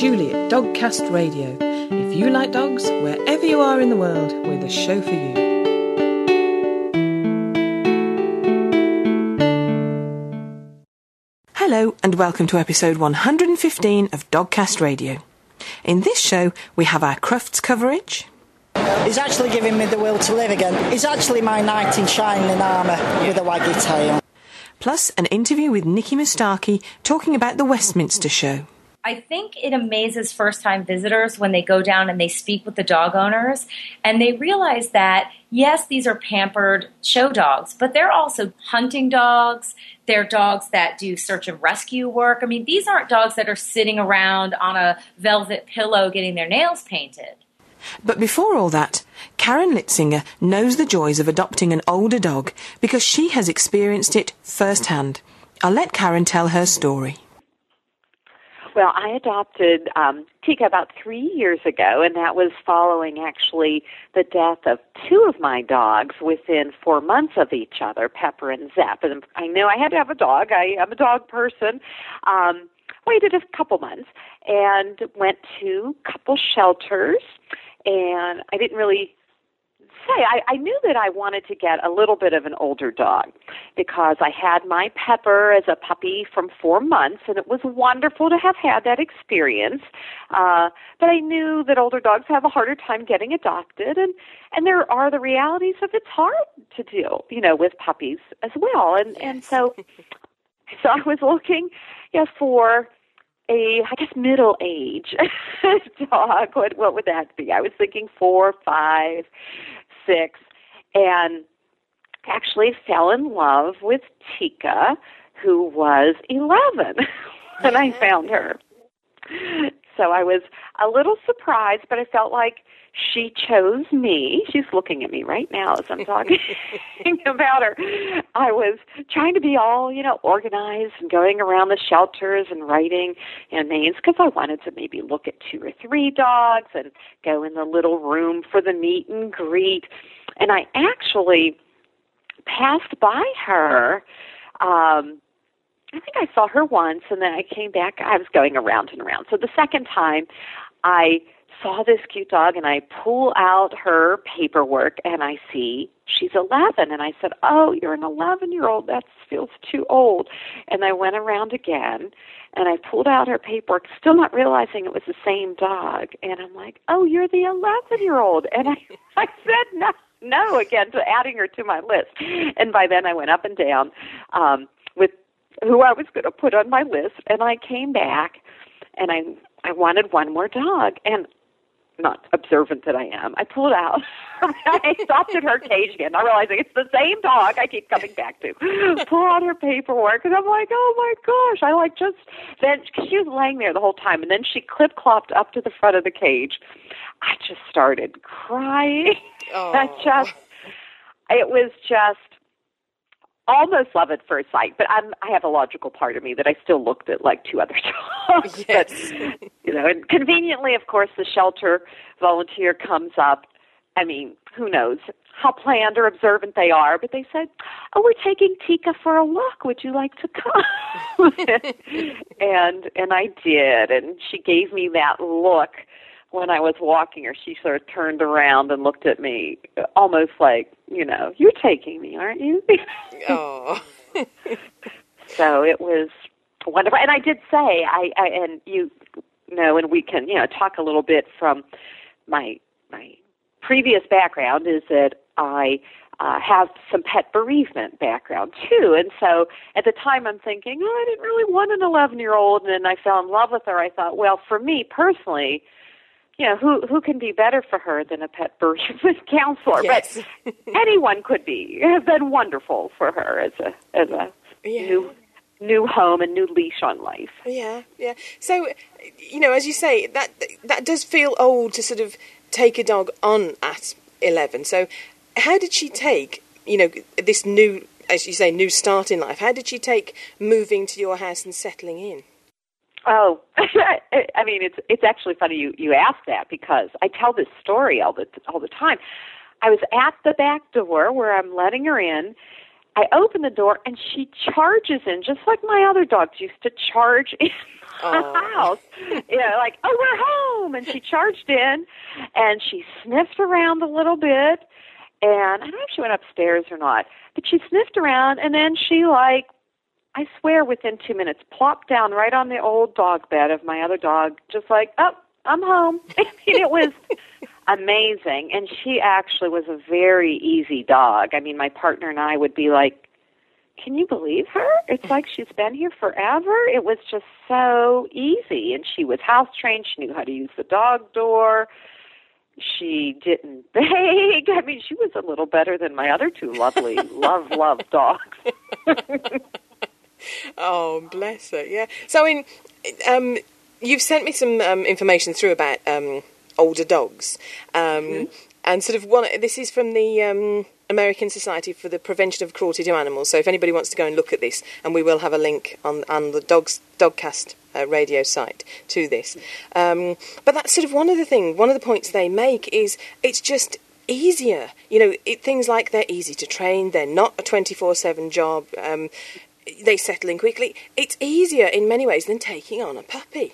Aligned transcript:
Julie 0.00 0.32
at 0.32 0.50
Dogcast 0.50 1.12
Radio. 1.12 1.58
If 1.60 2.16
you 2.16 2.30
like 2.30 2.52
dogs, 2.52 2.84
wherever 2.88 3.44
you 3.44 3.60
are 3.60 3.82
in 3.82 3.90
the 3.90 3.96
world, 3.96 4.32
we're 4.46 4.58
the 4.58 4.70
show 4.70 5.02
for 5.02 5.10
you. 5.10 5.34
Hello, 11.52 11.94
and 12.02 12.14
welcome 12.14 12.46
to 12.46 12.56
episode 12.56 12.96
115 12.96 14.08
of 14.10 14.30
Dogcast 14.30 14.80
Radio. 14.80 15.22
In 15.84 16.00
this 16.00 16.18
show, 16.18 16.52
we 16.76 16.86
have 16.86 17.04
our 17.04 17.16
Crufts 17.16 17.60
coverage. 17.60 18.26
He's 19.04 19.18
actually 19.18 19.50
giving 19.50 19.76
me 19.76 19.84
the 19.84 19.98
will 19.98 20.18
to 20.20 20.34
live 20.34 20.50
again. 20.50 20.90
He's 20.90 21.04
actually 21.04 21.42
my 21.42 21.60
knight 21.60 21.98
in 21.98 22.06
shining 22.06 22.62
armour 22.62 22.96
with 23.28 23.36
a 23.36 23.42
waggy 23.42 23.78
tail. 23.84 24.22
Plus, 24.78 25.10
an 25.18 25.26
interview 25.26 25.70
with 25.70 25.84
Nikki 25.84 26.16
Moustaki 26.16 26.82
talking 27.02 27.34
about 27.34 27.58
the 27.58 27.66
Westminster 27.66 28.30
show. 28.30 28.64
I 29.02 29.14
think 29.14 29.54
it 29.56 29.72
amazes 29.72 30.30
first 30.30 30.60
time 30.60 30.84
visitors 30.84 31.38
when 31.38 31.52
they 31.52 31.62
go 31.62 31.80
down 31.80 32.10
and 32.10 32.20
they 32.20 32.28
speak 32.28 32.66
with 32.66 32.74
the 32.74 32.82
dog 32.82 33.14
owners 33.14 33.66
and 34.04 34.20
they 34.20 34.32
realize 34.34 34.90
that, 34.90 35.32
yes, 35.48 35.86
these 35.86 36.06
are 36.06 36.16
pampered 36.16 36.88
show 37.02 37.32
dogs, 37.32 37.72
but 37.72 37.94
they're 37.94 38.12
also 38.12 38.52
hunting 38.66 39.08
dogs. 39.08 39.74
They're 40.06 40.24
dogs 40.24 40.68
that 40.70 40.98
do 40.98 41.16
search 41.16 41.48
and 41.48 41.60
rescue 41.62 42.10
work. 42.10 42.40
I 42.42 42.46
mean, 42.46 42.66
these 42.66 42.86
aren't 42.86 43.08
dogs 43.08 43.36
that 43.36 43.48
are 43.48 43.56
sitting 43.56 43.98
around 43.98 44.52
on 44.54 44.76
a 44.76 44.98
velvet 45.16 45.66
pillow 45.66 46.10
getting 46.10 46.34
their 46.34 46.48
nails 46.48 46.82
painted. 46.82 47.36
But 48.04 48.20
before 48.20 48.54
all 48.54 48.68
that, 48.68 49.02
Karen 49.38 49.74
Litzinger 49.74 50.26
knows 50.42 50.76
the 50.76 50.84
joys 50.84 51.18
of 51.18 51.26
adopting 51.26 51.72
an 51.72 51.80
older 51.88 52.18
dog 52.18 52.52
because 52.82 53.02
she 53.02 53.30
has 53.30 53.48
experienced 53.48 54.14
it 54.14 54.34
firsthand. 54.42 55.22
I'll 55.62 55.72
let 55.72 55.94
Karen 55.94 56.26
tell 56.26 56.48
her 56.48 56.66
story. 56.66 57.16
Well, 58.74 58.92
I 58.94 59.08
adopted 59.08 59.88
um, 59.96 60.26
Tika 60.44 60.64
about 60.64 60.90
three 61.02 61.32
years 61.34 61.60
ago, 61.64 62.02
and 62.02 62.14
that 62.14 62.36
was 62.36 62.52
following 62.64 63.18
actually 63.18 63.82
the 64.14 64.22
death 64.22 64.58
of 64.66 64.78
two 65.08 65.26
of 65.28 65.40
my 65.40 65.62
dogs 65.62 66.16
within 66.20 66.72
four 66.82 67.00
months 67.00 67.34
of 67.36 67.52
each 67.52 67.80
other, 67.80 68.08
Pepper 68.08 68.50
and 68.50 68.70
Zep. 68.74 69.02
And 69.02 69.24
I 69.36 69.46
knew 69.48 69.66
I 69.66 69.76
had 69.76 69.90
to 69.90 69.96
have 69.96 70.10
a 70.10 70.14
dog. 70.14 70.52
I 70.52 70.76
am 70.78 70.92
a 70.92 70.96
dog 70.96 71.26
person. 71.26 71.80
Um, 72.26 72.68
waited 73.06 73.34
a 73.34 73.40
couple 73.56 73.78
months 73.78 74.08
and 74.46 75.00
went 75.16 75.38
to 75.60 75.96
couple 76.04 76.36
shelters, 76.36 77.22
and 77.84 78.42
I 78.52 78.56
didn't 78.56 78.76
really 78.76 79.14
say, 80.16 80.24
I, 80.24 80.40
I 80.48 80.56
knew 80.56 80.78
that 80.84 80.96
I 80.96 81.08
wanted 81.10 81.46
to 81.46 81.54
get 81.54 81.84
a 81.84 81.90
little 81.90 82.16
bit 82.16 82.32
of 82.32 82.46
an 82.46 82.54
older 82.58 82.90
dog 82.90 83.26
because 83.76 84.16
I 84.20 84.30
had 84.30 84.66
my 84.66 84.90
Pepper 84.94 85.52
as 85.52 85.64
a 85.68 85.76
puppy 85.76 86.26
from 86.32 86.48
four 86.60 86.80
months, 86.80 87.22
and 87.28 87.36
it 87.36 87.48
was 87.48 87.60
wonderful 87.64 88.30
to 88.30 88.36
have 88.36 88.56
had 88.56 88.84
that 88.84 88.98
experience. 88.98 89.82
Uh, 90.30 90.70
but 90.98 91.08
I 91.08 91.20
knew 91.20 91.64
that 91.66 91.78
older 91.78 92.00
dogs 92.00 92.24
have 92.28 92.44
a 92.44 92.48
harder 92.48 92.74
time 92.74 93.04
getting 93.04 93.32
adopted, 93.32 93.96
and 93.96 94.14
and 94.52 94.66
there 94.66 94.90
are 94.90 95.10
the 95.10 95.20
realities 95.20 95.76
of 95.82 95.90
it's 95.92 96.06
hard 96.06 96.34
to 96.76 96.82
deal, 96.82 97.24
you 97.30 97.40
know, 97.40 97.56
with 97.56 97.72
puppies 97.78 98.18
as 98.42 98.50
well. 98.56 98.96
And 98.96 99.20
and 99.22 99.44
so, 99.44 99.74
so 100.82 100.88
I 100.88 101.00
was 101.06 101.18
looking, 101.22 101.68
yeah, 102.12 102.24
for 102.38 102.88
a 103.50 103.82
I 103.82 103.94
guess 103.96 104.14
middle 104.16 104.56
age 104.62 105.14
dog. 106.10 106.48
What 106.54 106.78
what 106.78 106.94
would 106.94 107.04
that 107.06 107.36
be? 107.36 107.52
I 107.52 107.60
was 107.60 107.72
thinking 107.76 108.08
four, 108.18 108.54
five, 108.64 109.24
six, 110.06 110.40
and 110.94 111.44
actually 112.26 112.72
fell 112.86 113.10
in 113.10 113.34
love 113.34 113.76
with 113.82 114.02
Tika, 114.38 114.96
who 115.42 115.64
was 115.64 116.14
11 116.28 117.06
when 117.60 117.76
I 117.76 117.92
found 117.92 118.30
her. 118.30 118.58
So 119.96 120.12
I 120.12 120.22
was 120.22 120.42
a 120.82 120.88
little 120.88 121.16
surprised, 121.26 121.82
but 121.88 121.98
I 121.98 122.04
felt 122.04 122.32
like 122.32 122.58
she 122.92 123.32
chose 123.36 123.86
me. 123.92 124.44
She's 124.50 124.64
looking 124.72 125.04
at 125.04 125.10
me 125.10 125.22
right 125.22 125.48
now 125.52 125.74
as 125.74 125.84
I'm 125.88 126.04
talking 126.04 126.38
about 127.26 127.62
her. 127.62 127.76
I 128.34 128.50
was 128.50 128.78
trying 129.10 129.34
to 129.34 129.40
be 129.40 129.56
all, 129.56 129.92
you 129.92 130.02
know, 130.02 130.18
organized 130.22 130.94
and 131.00 131.10
going 131.10 131.40
around 131.40 131.68
the 131.68 131.78
shelters 131.78 132.46
and 132.50 132.66
writing 132.66 133.14
know, 133.52 133.62
names 133.62 133.96
because 133.96 134.16
I 134.18 134.28
wanted 134.28 134.62
to 134.64 134.72
maybe 134.72 135.02
look 135.02 135.28
at 135.28 135.34
two 135.50 135.62
or 135.62 135.72
three 135.80 136.10
dogs 136.10 136.68
and 136.74 136.90
go 137.24 137.42
in 137.44 137.54
the 137.54 137.64
little 137.64 138.00
room 138.00 138.42
for 138.50 138.60
the 138.60 138.72
meet 138.72 139.08
and 139.08 139.32
greet. 139.32 139.84
And 140.38 140.50
I 140.50 140.66
actually 140.74 141.56
passed 142.46 142.98
by 143.00 143.24
her. 143.46 144.02
Um, 144.60 145.20
I 145.92 145.98
think 145.98 146.16
I 146.16 146.28
saw 146.34 146.48
her 146.48 146.64
once 146.64 147.02
and 147.10 147.22
then 147.22 147.32
I 147.32 147.42
came 147.42 147.70
back. 147.70 147.94
I 147.98 148.16
was 148.16 148.26
going 148.32 148.56
around 148.56 148.90
and 148.90 149.00
around. 149.00 149.26
So 149.30 149.36
the 149.36 149.48
second 149.54 149.86
time 149.92 150.26
I 150.84 151.20
saw 151.62 151.82
this 151.82 152.00
cute 152.12 152.28
dog 152.28 152.56
and 152.56 152.66
I 152.66 152.80
pull 153.02 153.32
out 153.36 153.76
her 153.76 154.18
paperwork 154.18 154.98
and 155.04 155.22
I 155.22 155.38
see 155.52 155.90
she's 156.06 156.30
11 156.34 156.90
and 156.90 157.02
I 157.02 157.12
said, 157.20 157.32
"Oh, 157.42 157.72
you're 157.72 157.94
an 157.94 158.02
11-year-old. 158.02 158.86
That 158.86 159.04
feels 159.28 159.50
too 159.70 159.86
old." 159.88 160.28
And 160.68 160.84
I 160.84 160.92
went 160.92 161.16
around 161.16 161.52
again 161.52 162.10
and 162.54 162.68
I 162.68 162.76
pulled 162.88 163.06
out 163.06 163.28
her 163.28 163.38
paperwork, 163.38 163.86
still 163.98 164.14
not 164.14 164.34
realizing 164.34 164.84
it 164.84 164.92
was 164.92 165.02
the 165.06 165.14
same 165.24 165.54
dog. 165.54 166.08
And 166.22 166.40
I'm 166.40 166.54
like, 166.54 166.80
"Oh, 166.88 167.04
you're 167.04 167.28
the 167.28 167.44
11-year-old." 167.44 168.46
And 168.56 168.68
I 168.68 168.76
I 169.16 169.26
said, 169.44 169.78
"No." 169.78 169.92
No, 170.22 170.58
again, 170.58 170.90
to 170.90 171.00
adding 171.08 171.38
her 171.38 171.46
to 171.46 171.64
my 171.64 171.80
list. 171.80 172.10
And 172.58 172.72
by 172.72 172.86
then 172.86 173.06
I 173.06 173.14
went 173.14 173.30
up 173.30 173.46
and 173.46 173.56
down 173.56 173.90
um, 174.34 174.68
with 174.94 175.12
who 175.62 175.80
I 175.80 175.94
was 175.94 176.04
going 176.12 176.24
to 176.24 176.30
put 176.30 176.52
on 176.52 176.68
my 176.68 176.82
list. 176.82 177.14
And 177.26 177.42
I 177.42 177.56
came 177.56 177.90
back 177.90 178.42
and 178.98 179.10
I 179.10 179.22
I 179.64 179.72
wanted 179.72 180.12
one 180.12 180.32
more 180.32 180.48
dog. 180.48 180.96
And 181.04 181.26
not 182.00 182.26
observant 182.32 182.84
that 182.84 182.96
I 182.96 183.04
am, 183.04 183.34
I 183.36 183.44
pulled 183.44 183.72
out. 183.72 184.02
I 184.42 184.94
stopped 185.02 185.34
at 185.34 185.42
her 185.42 185.58
cage 185.58 185.94
again, 185.94 186.12
not 186.12 186.24
realizing 186.24 186.58
it's 186.58 186.74
the 186.74 186.88
same 186.92 187.20
dog 187.20 187.56
I 187.58 187.66
keep 187.66 187.88
coming 187.88 188.12
back 188.14 188.40
to. 188.40 188.54
Pull 189.06 189.26
out 189.26 189.42
her 189.42 189.54
paperwork, 189.54 190.24
and 190.24 190.34
I'm 190.34 190.46
like, 190.46 190.68
oh 190.70 190.94
my 190.96 191.14
gosh! 191.26 191.62
I 191.62 191.72
like 191.72 191.96
just 191.96 192.16
then 192.60 192.80
cause 192.94 193.08
she 193.08 193.18
was 193.18 193.26
laying 193.28 193.58
there 193.58 193.72
the 193.72 193.80
whole 193.80 193.92
time, 193.92 194.22
and 194.22 194.30
then 194.30 194.42
she 194.44 194.60
clip 194.60 194.96
clopped 194.96 195.34
up 195.36 195.52
to 195.52 195.60
the 195.60 195.70
front 195.78 195.96
of 195.96 196.04
the 196.04 196.10
cage. 196.10 196.58
I 197.22 197.34
just 197.46 197.60
started 197.68 198.22
crying. 198.22 199.14
Oh. 199.52 199.72
I 199.74 199.86
just, 200.02 200.34
it 201.28 201.48
was 201.48 201.70
just 201.86 202.18
almost 203.54 203.90
love 203.94 204.10
at 204.10 204.20
first 204.26 204.50
sight, 204.52 204.74
but 204.78 204.88
I'm, 204.90 205.12
I 205.22 205.30
have 205.32 205.44
a 205.44 205.48
logical 205.48 205.90
part 205.90 206.16
of 206.16 206.22
me 206.22 206.34
that 206.34 206.46
I 206.46 206.54
still 206.62 206.82
looked 206.84 207.08
at 207.08 207.24
like 207.24 207.44
two 207.44 207.60
other 207.60 207.74
dogs. 208.28 208.64
Yes. 208.68 209.10
But, 209.10 209.50
you 209.64 209.74
know, 209.74 209.86
and 209.86 210.08
conveniently, 210.08 210.74
of 210.74 210.86
course, 210.86 211.10
the 211.16 211.24
shelter 211.24 211.82
volunteer 212.20 212.74
comes 212.74 213.12
up. 213.20 213.46
I 213.96 214.04
mean, 214.04 214.36
who 214.56 214.68
knows 214.68 214.98
how 215.40 215.52
planned 215.52 215.98
or 215.98 216.06
observant 216.06 216.54
they 216.54 216.70
are, 216.70 216.98
but 216.98 217.10
they 217.12 217.24
said, 217.32 217.48
"Oh, 217.94 218.02
we're 218.04 218.12
taking 218.24 218.54
Tika 218.66 218.94
for 219.02 219.16
a 219.16 219.24
walk. 219.24 219.64
Would 219.64 219.82
you 219.82 219.92
like 219.92 220.14
to 220.16 220.28
come?" 220.28 221.32
and 222.40 222.90
and 222.94 223.12
I 223.12 223.28
did, 223.42 223.90
and 223.90 224.16
she 224.30 224.38
gave 224.38 224.72
me 224.72 224.88
that 224.92 225.16
look 225.20 225.70
when 226.30 226.50
I 226.50 226.60
was 226.60 226.74
walking 226.80 227.24
her, 227.24 227.34
she 227.34 227.56
sort 227.62 227.76
of 227.76 227.86
turned 227.88 228.22
around 228.22 228.70
and 228.70 228.82
looked 228.82 229.06
at 229.06 229.18
me, 229.18 229.58
almost 229.96 230.32
like, 230.38 230.72
you 230.90 231.04
know, 231.04 231.32
you're 231.36 231.52
taking 231.52 232.00
me, 232.00 232.16
aren't 232.16 232.40
you? 232.40 232.62
oh. 233.28 233.82
so 235.26 235.62
it 235.62 235.80
was 235.80 236.08
wonderful, 236.66 236.98
and 236.98 237.10
I 237.10 237.18
did 237.18 237.38
say, 237.50 237.84
I, 237.84 238.10
I 238.16 238.28
and 238.28 238.60
you 238.66 238.90
know, 239.50 239.76
and 239.76 239.90
we 239.90 240.02
can, 240.02 240.28
you 240.28 240.34
know, 240.34 240.46
talk 240.46 240.78
a 240.78 240.82
little 240.82 241.02
bit 241.02 241.26
from 241.38 241.64
my 242.28 242.58
my 242.92 243.14
previous 243.60 244.02
background 244.08 244.66
is 244.66 244.82
that 244.88 245.22
I 245.36 245.80
uh, 246.20 246.38
have 246.40 246.68
some 246.90 247.02
pet 247.02 247.32
bereavement 247.32 247.98
background 247.98 248.52
too. 248.68 248.94
And 248.96 249.10
so 249.18 249.48
at 249.74 249.84
the 249.84 249.92
time 249.92 250.26
I'm 250.26 250.38
thinking, 250.38 250.80
oh, 250.82 250.86
I 250.86 251.10
didn't 251.10 251.22
really 251.22 251.50
want 251.50 251.72
an 251.72 251.82
11 251.82 252.18
year 252.18 252.34
old. 252.34 252.62
And 252.62 252.70
then 252.70 252.86
I 252.86 252.96
fell 253.02 253.20
in 253.20 253.30
love 253.30 253.50
with 253.50 253.62
her. 253.66 253.78
I 253.78 253.88
thought, 253.88 254.16
well, 254.16 254.40
for 254.46 254.58
me 254.58 254.84
personally, 254.88 255.62
you 256.40 256.46
know, 256.46 256.56
who 256.56 256.86
who 256.86 257.02
can 257.02 257.18
be 257.18 257.32
better 257.32 257.62
for 257.68 257.78
her 257.78 258.02
than 258.02 258.22
a 258.22 258.28
pet 258.28 258.58
bereavement 258.58 259.18
counselor? 259.30 259.84
Yes. 259.84 260.18
But 260.44 260.54
anyone 260.74 261.22
could 261.22 261.44
be 261.44 261.78
It 261.82 261.88
has 261.90 262.02
been 262.02 262.30
wonderful 262.30 262.90
for 262.96 263.12
her 263.12 263.40
as 263.40 263.52
a 263.60 263.74
as 263.94 264.08
a 264.08 264.32
yeah. 264.64 264.86
new 264.86 265.10
new 265.60 265.86
home 265.86 266.22
and 266.22 266.32
new 266.32 266.46
leash 266.46 266.82
on 266.82 267.02
life. 267.02 267.28
Yeah, 267.44 267.82
yeah. 267.98 268.14
So, 268.38 268.68
you 269.18 269.38
know, 269.38 269.52
as 269.52 269.66
you 269.66 269.74
say, 269.74 270.06
that 270.06 270.28
that 270.64 270.86
does 270.86 271.04
feel 271.04 271.34
old 271.38 271.74
to 271.74 271.82
sort 271.82 272.00
of 272.00 272.16
take 272.50 272.78
a 272.78 272.84
dog 272.84 273.10
on 273.22 273.52
at 273.62 273.94
eleven. 274.22 274.64
So, 274.64 274.86
how 275.36 275.58
did 275.58 275.74
she 275.74 275.90
take, 275.90 276.42
you 276.64 276.78
know, 276.78 276.90
this 277.22 277.44
new, 277.44 277.86
as 278.08 278.26
you 278.26 278.32
say, 278.32 278.50
new 278.50 278.70
start 278.70 279.10
in 279.10 279.20
life? 279.20 279.40
How 279.40 279.52
did 279.52 279.68
she 279.68 279.78
take 279.78 280.16
moving 280.38 280.86
to 280.86 281.00
your 281.00 281.18
house 281.18 281.44
and 281.44 281.54
settling 281.54 281.98
in? 281.98 282.22
Oh, 283.06 283.40
I 283.56 284.44
mean, 284.44 284.62
it's 284.62 284.76
it's 284.88 285.04
actually 285.04 285.34
funny 285.34 285.56
you 285.56 285.72
you 285.78 285.94
ask 285.94 286.18
that 286.26 286.48
because 286.50 286.90
I 287.02 287.08
tell 287.08 287.32
this 287.32 287.48
story 287.60 288.00
all 288.00 288.12
the 288.12 288.26
all 288.52 288.60
the 288.60 288.68
time. 288.68 288.98
I 289.62 289.70
was 289.70 289.80
at 289.92 290.14
the 290.24 290.32
back 290.32 290.62
door 290.72 291.12
where 291.12 291.36
I'm 291.36 291.54
letting 291.54 291.84
her 291.86 291.98
in. 291.98 292.34
I 292.96 293.04
open 293.12 293.42
the 293.42 293.50
door 293.50 293.78
and 293.86 293.98
she 293.98 294.28
charges 294.52 295.00
in 295.06 295.22
just 295.22 295.40
like 295.46 295.60
my 295.62 295.86
other 295.88 296.04
dogs 296.04 296.40
used 296.40 296.60
to 296.62 296.70
charge 296.92 297.34
in 297.40 297.50
oh. 298.02 298.32
the 298.32 298.56
house. 298.56 298.78
You 299.28 299.36
know, 299.36 299.54
like, 299.58 299.76
oh, 299.84 299.96
we're 299.98 300.24
home. 300.24 300.74
And 300.74 300.86
she 300.86 301.00
charged 301.00 301.48
in 301.48 301.86
and 302.34 302.60
she 302.62 302.84
sniffed 303.04 303.38
around 303.38 303.82
a 303.82 303.86
little 303.86 304.16
bit. 304.16 304.60
And 305.22 305.62
I 305.62 305.66
don't 305.66 305.72
know 305.72 305.86
if 305.86 305.94
she 305.94 306.00
went 306.00 306.14
upstairs 306.14 306.64
or 306.70 306.78
not, 306.78 307.06
but 307.34 307.44
she 307.46 307.60
sniffed 307.68 307.96
around 307.96 308.38
and 308.38 308.54
then 308.54 308.74
she, 308.74 309.04
like, 309.04 309.46
I 310.16 310.26
swear 310.40 310.64
within 310.64 310.98
two 311.06 311.14
minutes, 311.14 311.40
plopped 311.50 311.88
down 311.88 312.12
right 312.12 312.32
on 312.32 312.48
the 312.48 312.58
old 312.58 312.94
dog 312.94 313.28
bed 313.28 313.50
of 313.50 313.64
my 313.64 313.80
other 313.80 313.96
dog, 313.96 314.38
just 314.50 314.68
like, 314.68 314.92
oh, 314.98 315.12
I'm 315.44 315.62
home. 315.62 316.00
I 316.18 316.24
mean, 316.46 316.60
it 316.60 316.70
was 316.70 316.92
amazing. 317.68 318.50
And 318.52 318.68
she 318.68 319.00
actually 319.00 319.50
was 319.50 319.64
a 319.68 319.78
very 319.88 320.36
easy 320.36 320.82
dog. 320.82 321.30
I 321.32 321.40
mean, 321.40 321.56
my 321.56 321.68
partner 321.68 322.10
and 322.10 322.18
I 322.18 322.36
would 322.36 322.54
be 322.54 322.70
like, 322.70 323.06
can 323.82 323.94
you 323.94 324.06
believe 324.06 324.46
her? 324.48 324.68
It's 324.88 325.08
like 325.08 325.26
she's 325.26 325.48
been 325.56 325.74
here 325.74 325.90
forever. 325.98 326.54
It 326.66 326.84
was 326.84 326.98
just 327.10 327.24
so 327.48 328.08
easy. 328.12 328.74
And 328.74 328.84
she 328.84 329.04
was 329.04 329.20
house 329.20 329.48
trained. 329.58 329.86
She 329.86 330.04
knew 330.04 330.12
how 330.12 330.24
to 330.24 330.32
use 330.32 330.50
the 330.56 330.64
dog 330.64 331.12
door. 331.12 331.68
She 332.58 333.16
didn't 333.24 333.64
beg. 333.72 334.50
I 334.50 334.60
mean, 334.66 334.82
she 334.86 334.94
was 334.96 335.12
a 335.14 335.26
little 335.26 335.46
better 335.46 335.78
than 335.78 335.94
my 335.94 336.10
other 336.10 336.30
two 336.30 336.52
lovely, 336.52 336.96
love, 336.96 337.50
love 337.52 337.80
dogs. 337.90 338.36
oh, 340.58 341.08
bless 341.10 341.50
her. 341.50 341.64
Yeah. 341.64 341.86
So, 342.06 342.26
in 342.26 342.44
um, 343.08 343.38
you've 343.80 344.02
sent 344.02 344.24
me 344.24 344.32
some 344.32 344.60
um, 344.60 344.84
information 344.84 345.34
through 345.34 345.52
about 345.52 345.78
um, 345.86 346.22
older 346.58 346.84
dogs, 346.84 347.38
um, 347.74 347.80
mm-hmm. 347.80 348.24
and 348.64 348.82
sort 348.82 348.96
of 348.96 349.04
one. 349.04 349.26
This 349.40 349.58
is 349.58 349.70
from 349.70 349.92
the 349.94 350.22
um, 350.22 350.66
American 350.88 351.30
Society 351.30 351.72
for 351.72 351.88
the 351.88 351.98
Prevention 351.98 352.44
of 352.44 352.54
Cruelty 352.54 352.82
to 352.84 352.90
Animals. 352.92 353.30
So, 353.30 353.38
if 353.38 353.48
anybody 353.48 353.72
wants 353.72 353.90
to 353.90 353.96
go 353.96 354.06
and 354.06 354.16
look 354.16 354.32
at 354.32 354.40
this, 354.40 354.62
and 354.84 354.94
we 354.94 355.02
will 355.02 355.20
have 355.20 355.32
a 355.32 355.38
link 355.38 355.78
on 355.84 356.04
on 356.08 356.32
the 356.32 356.40
dogs 356.40 356.80
Dogcast 356.98 357.54
uh, 357.74 357.86
radio 357.86 358.22
site 358.22 358.64
to 358.88 359.08
this. 359.08 359.36
Um, 359.74 360.16
but 360.44 360.54
that's 360.54 360.72
sort 360.72 360.84
of 360.84 360.92
one 360.92 361.08
of 361.08 361.16
the 361.16 361.24
things, 361.24 361.56
One 361.56 361.70
of 361.70 361.74
the 361.74 361.84
points 361.84 362.10
they 362.10 362.28
make 362.28 362.68
is 362.72 362.98
it's 363.22 363.40
just 363.40 363.76
easier. 364.08 364.70
You 364.90 364.98
know, 364.98 365.14
it, 365.24 365.42
things 365.42 365.68
like 365.68 365.90
they're 365.90 366.04
easy 366.08 366.34
to 366.34 366.46
train. 366.46 366.90
They're 366.90 367.06
not 367.06 367.34
a 367.38 367.42
twenty 367.42 367.74
four 367.74 367.94
seven 367.94 368.30
job. 368.30 368.66
Um, 368.82 369.08
they 369.84 369.96
settle 369.96 370.30
in 370.30 370.38
quickly. 370.38 370.74
It's 370.96 371.16
easier 371.20 371.66
in 371.66 371.88
many 371.88 372.06
ways 372.06 372.26
than 372.26 372.38
taking 372.38 372.82
on 372.82 372.96
a 372.96 373.02
puppy. 373.02 373.52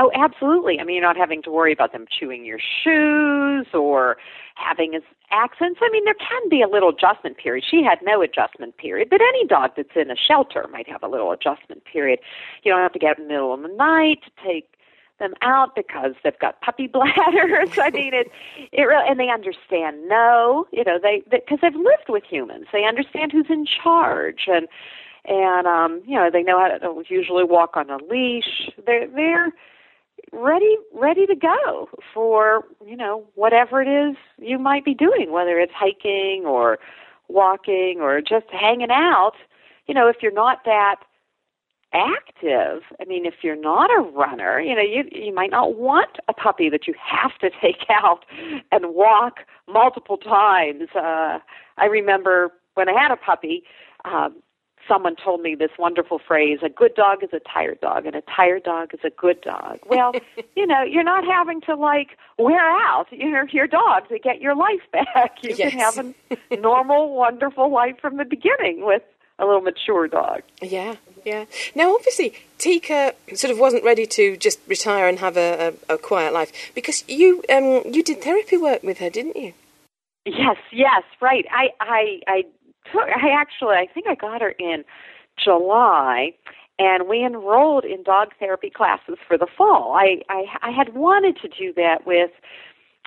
Oh, 0.00 0.12
absolutely. 0.14 0.78
I 0.78 0.84
mean, 0.84 0.94
you're 0.94 1.04
not 1.04 1.16
having 1.16 1.42
to 1.42 1.50
worry 1.50 1.72
about 1.72 1.90
them 1.90 2.06
chewing 2.08 2.44
your 2.44 2.60
shoes 2.60 3.66
or 3.74 4.16
having 4.54 5.00
accents. 5.32 5.80
I 5.82 5.90
mean, 5.90 6.04
there 6.04 6.14
can 6.14 6.48
be 6.48 6.62
a 6.62 6.68
little 6.68 6.90
adjustment 6.90 7.36
period. 7.36 7.64
She 7.68 7.82
had 7.82 7.98
no 8.02 8.22
adjustment 8.22 8.76
period, 8.76 9.08
but 9.10 9.20
any 9.20 9.44
dog 9.46 9.72
that's 9.76 9.96
in 9.96 10.10
a 10.10 10.16
shelter 10.16 10.68
might 10.70 10.88
have 10.88 11.02
a 11.02 11.08
little 11.08 11.32
adjustment 11.32 11.84
period. 11.84 12.20
You 12.62 12.72
don't 12.72 12.80
have 12.80 12.92
to 12.92 12.98
get 13.00 13.12
up 13.12 13.18
in 13.18 13.24
the 13.24 13.28
middle 13.28 13.52
of 13.52 13.62
the 13.62 13.68
night 13.68 14.20
to 14.24 14.30
take 14.44 14.72
them 15.18 15.34
out 15.42 15.74
because 15.74 16.12
they've 16.22 16.38
got 16.38 16.60
puppy 16.60 16.86
bladders. 16.92 17.76
I 17.76 17.90
mean, 17.90 18.14
it 18.14 18.30
it 18.70 18.82
really 18.82 19.08
and 19.08 19.18
they 19.18 19.30
understand 19.30 20.08
no, 20.08 20.66
you 20.72 20.84
know, 20.84 21.00
they 21.02 21.24
because 21.28 21.58
they, 21.60 21.70
they've 21.70 21.76
lived 21.76 22.08
with 22.08 22.22
humans. 22.22 22.66
They 22.72 22.84
understand 22.84 23.32
who's 23.32 23.50
in 23.50 23.66
charge 23.66 24.44
and 24.46 24.68
and 25.24 25.66
um, 25.66 26.02
you 26.06 26.14
know, 26.14 26.30
they 26.32 26.42
know 26.42 26.58
how 26.58 26.68
to 26.68 27.02
usually 27.08 27.44
walk 27.44 27.76
on 27.76 27.90
a 27.90 27.98
leash. 28.08 28.70
They're 28.86 29.08
they're 29.08 29.52
ready 30.32 30.76
ready 30.94 31.26
to 31.26 31.34
go 31.34 31.88
for 32.12 32.64
you 32.86 32.96
know 32.96 33.24
whatever 33.34 33.80
it 33.80 33.88
is 33.88 34.16
you 34.38 34.58
might 34.58 34.84
be 34.84 34.94
doing 34.94 35.32
whether 35.32 35.58
it's 35.58 35.72
hiking 35.74 36.44
or 36.46 36.78
walking 37.28 37.98
or 38.00 38.20
just 38.20 38.46
hanging 38.50 38.90
out 38.90 39.32
you 39.86 39.94
know 39.94 40.08
if 40.08 40.16
you're 40.22 40.32
not 40.32 40.58
that 40.64 40.96
active 41.94 42.82
i 43.00 43.04
mean 43.06 43.24
if 43.24 43.36
you're 43.42 43.56
not 43.56 43.90
a 43.90 44.02
runner 44.02 44.60
you 44.60 44.74
know 44.74 44.82
you 44.82 45.04
you 45.10 45.34
might 45.34 45.50
not 45.50 45.76
want 45.76 46.18
a 46.28 46.34
puppy 46.34 46.68
that 46.68 46.86
you 46.86 46.94
have 47.02 47.36
to 47.38 47.50
take 47.62 47.86
out 47.88 48.24
and 48.70 48.94
walk 48.94 49.40
multiple 49.66 50.18
times 50.18 50.88
uh 50.94 51.38
i 51.78 51.86
remember 51.86 52.50
when 52.74 52.88
i 52.88 52.92
had 52.92 53.10
a 53.10 53.16
puppy 53.16 53.62
um 54.04 54.36
someone 54.88 55.14
told 55.22 55.42
me 55.42 55.54
this 55.54 55.70
wonderful 55.78 56.18
phrase 56.18 56.58
a 56.62 56.68
good 56.68 56.94
dog 56.94 57.22
is 57.22 57.30
a 57.32 57.40
tired 57.40 57.80
dog 57.80 58.06
and 58.06 58.16
a 58.16 58.22
tired 58.22 58.64
dog 58.64 58.92
is 58.94 59.00
a 59.04 59.10
good 59.10 59.40
dog. 59.42 59.78
Well 59.86 60.12
you 60.56 60.66
know 60.66 60.82
you're 60.82 61.04
not 61.04 61.24
having 61.24 61.60
to 61.62 61.76
like 61.76 62.16
wear 62.38 62.68
out 62.86 63.06
your 63.12 63.46
your 63.48 63.66
dog 63.66 64.08
to 64.08 64.18
get 64.18 64.40
your 64.40 64.56
life 64.56 64.82
back. 64.92 65.42
You 65.42 65.54
yes. 65.54 65.70
can 65.70 65.78
have 65.78 66.14
a 66.50 66.56
normal 66.56 67.14
wonderful 67.14 67.70
life 67.70 67.96
from 68.00 68.16
the 68.16 68.24
beginning 68.24 68.84
with 68.84 69.02
a 69.38 69.46
little 69.46 69.60
mature 69.60 70.08
dog. 70.08 70.42
Yeah 70.62 70.96
yeah. 71.24 71.44
Now 71.74 71.94
obviously 71.94 72.32
tika 72.58 73.14
sort 73.34 73.50
of 73.50 73.58
wasn't 73.58 73.84
ready 73.84 74.06
to 74.06 74.36
just 74.36 74.58
retire 74.66 75.08
and 75.08 75.18
have 75.18 75.36
a, 75.36 75.74
a, 75.88 75.94
a 75.94 75.98
quiet 75.98 76.32
life 76.32 76.52
because 76.74 77.04
you 77.08 77.42
um 77.50 77.82
you 77.92 78.02
did 78.02 78.22
therapy 78.22 78.56
work 78.56 78.82
with 78.82 78.98
her 78.98 79.10
didn't 79.10 79.36
you? 79.36 79.52
Yes, 80.24 80.56
yes, 80.72 81.04
right. 81.20 81.46
I 81.50 81.68
I 81.80 82.20
I 82.26 82.44
took, 82.92 83.08
I 83.08 83.30
actually, 83.30 83.76
I 83.76 83.86
think 83.92 84.06
I 84.06 84.14
got 84.14 84.40
her 84.40 84.50
in 84.58 84.84
July, 85.42 86.32
and 86.78 87.08
we 87.08 87.24
enrolled 87.24 87.84
in 87.84 88.02
dog 88.02 88.28
therapy 88.38 88.70
classes 88.70 89.16
for 89.26 89.36
the 89.36 89.46
fall. 89.46 89.94
I, 89.96 90.22
I, 90.28 90.44
I 90.62 90.70
had 90.70 90.94
wanted 90.94 91.36
to 91.42 91.48
do 91.48 91.72
that 91.74 92.06
with 92.06 92.30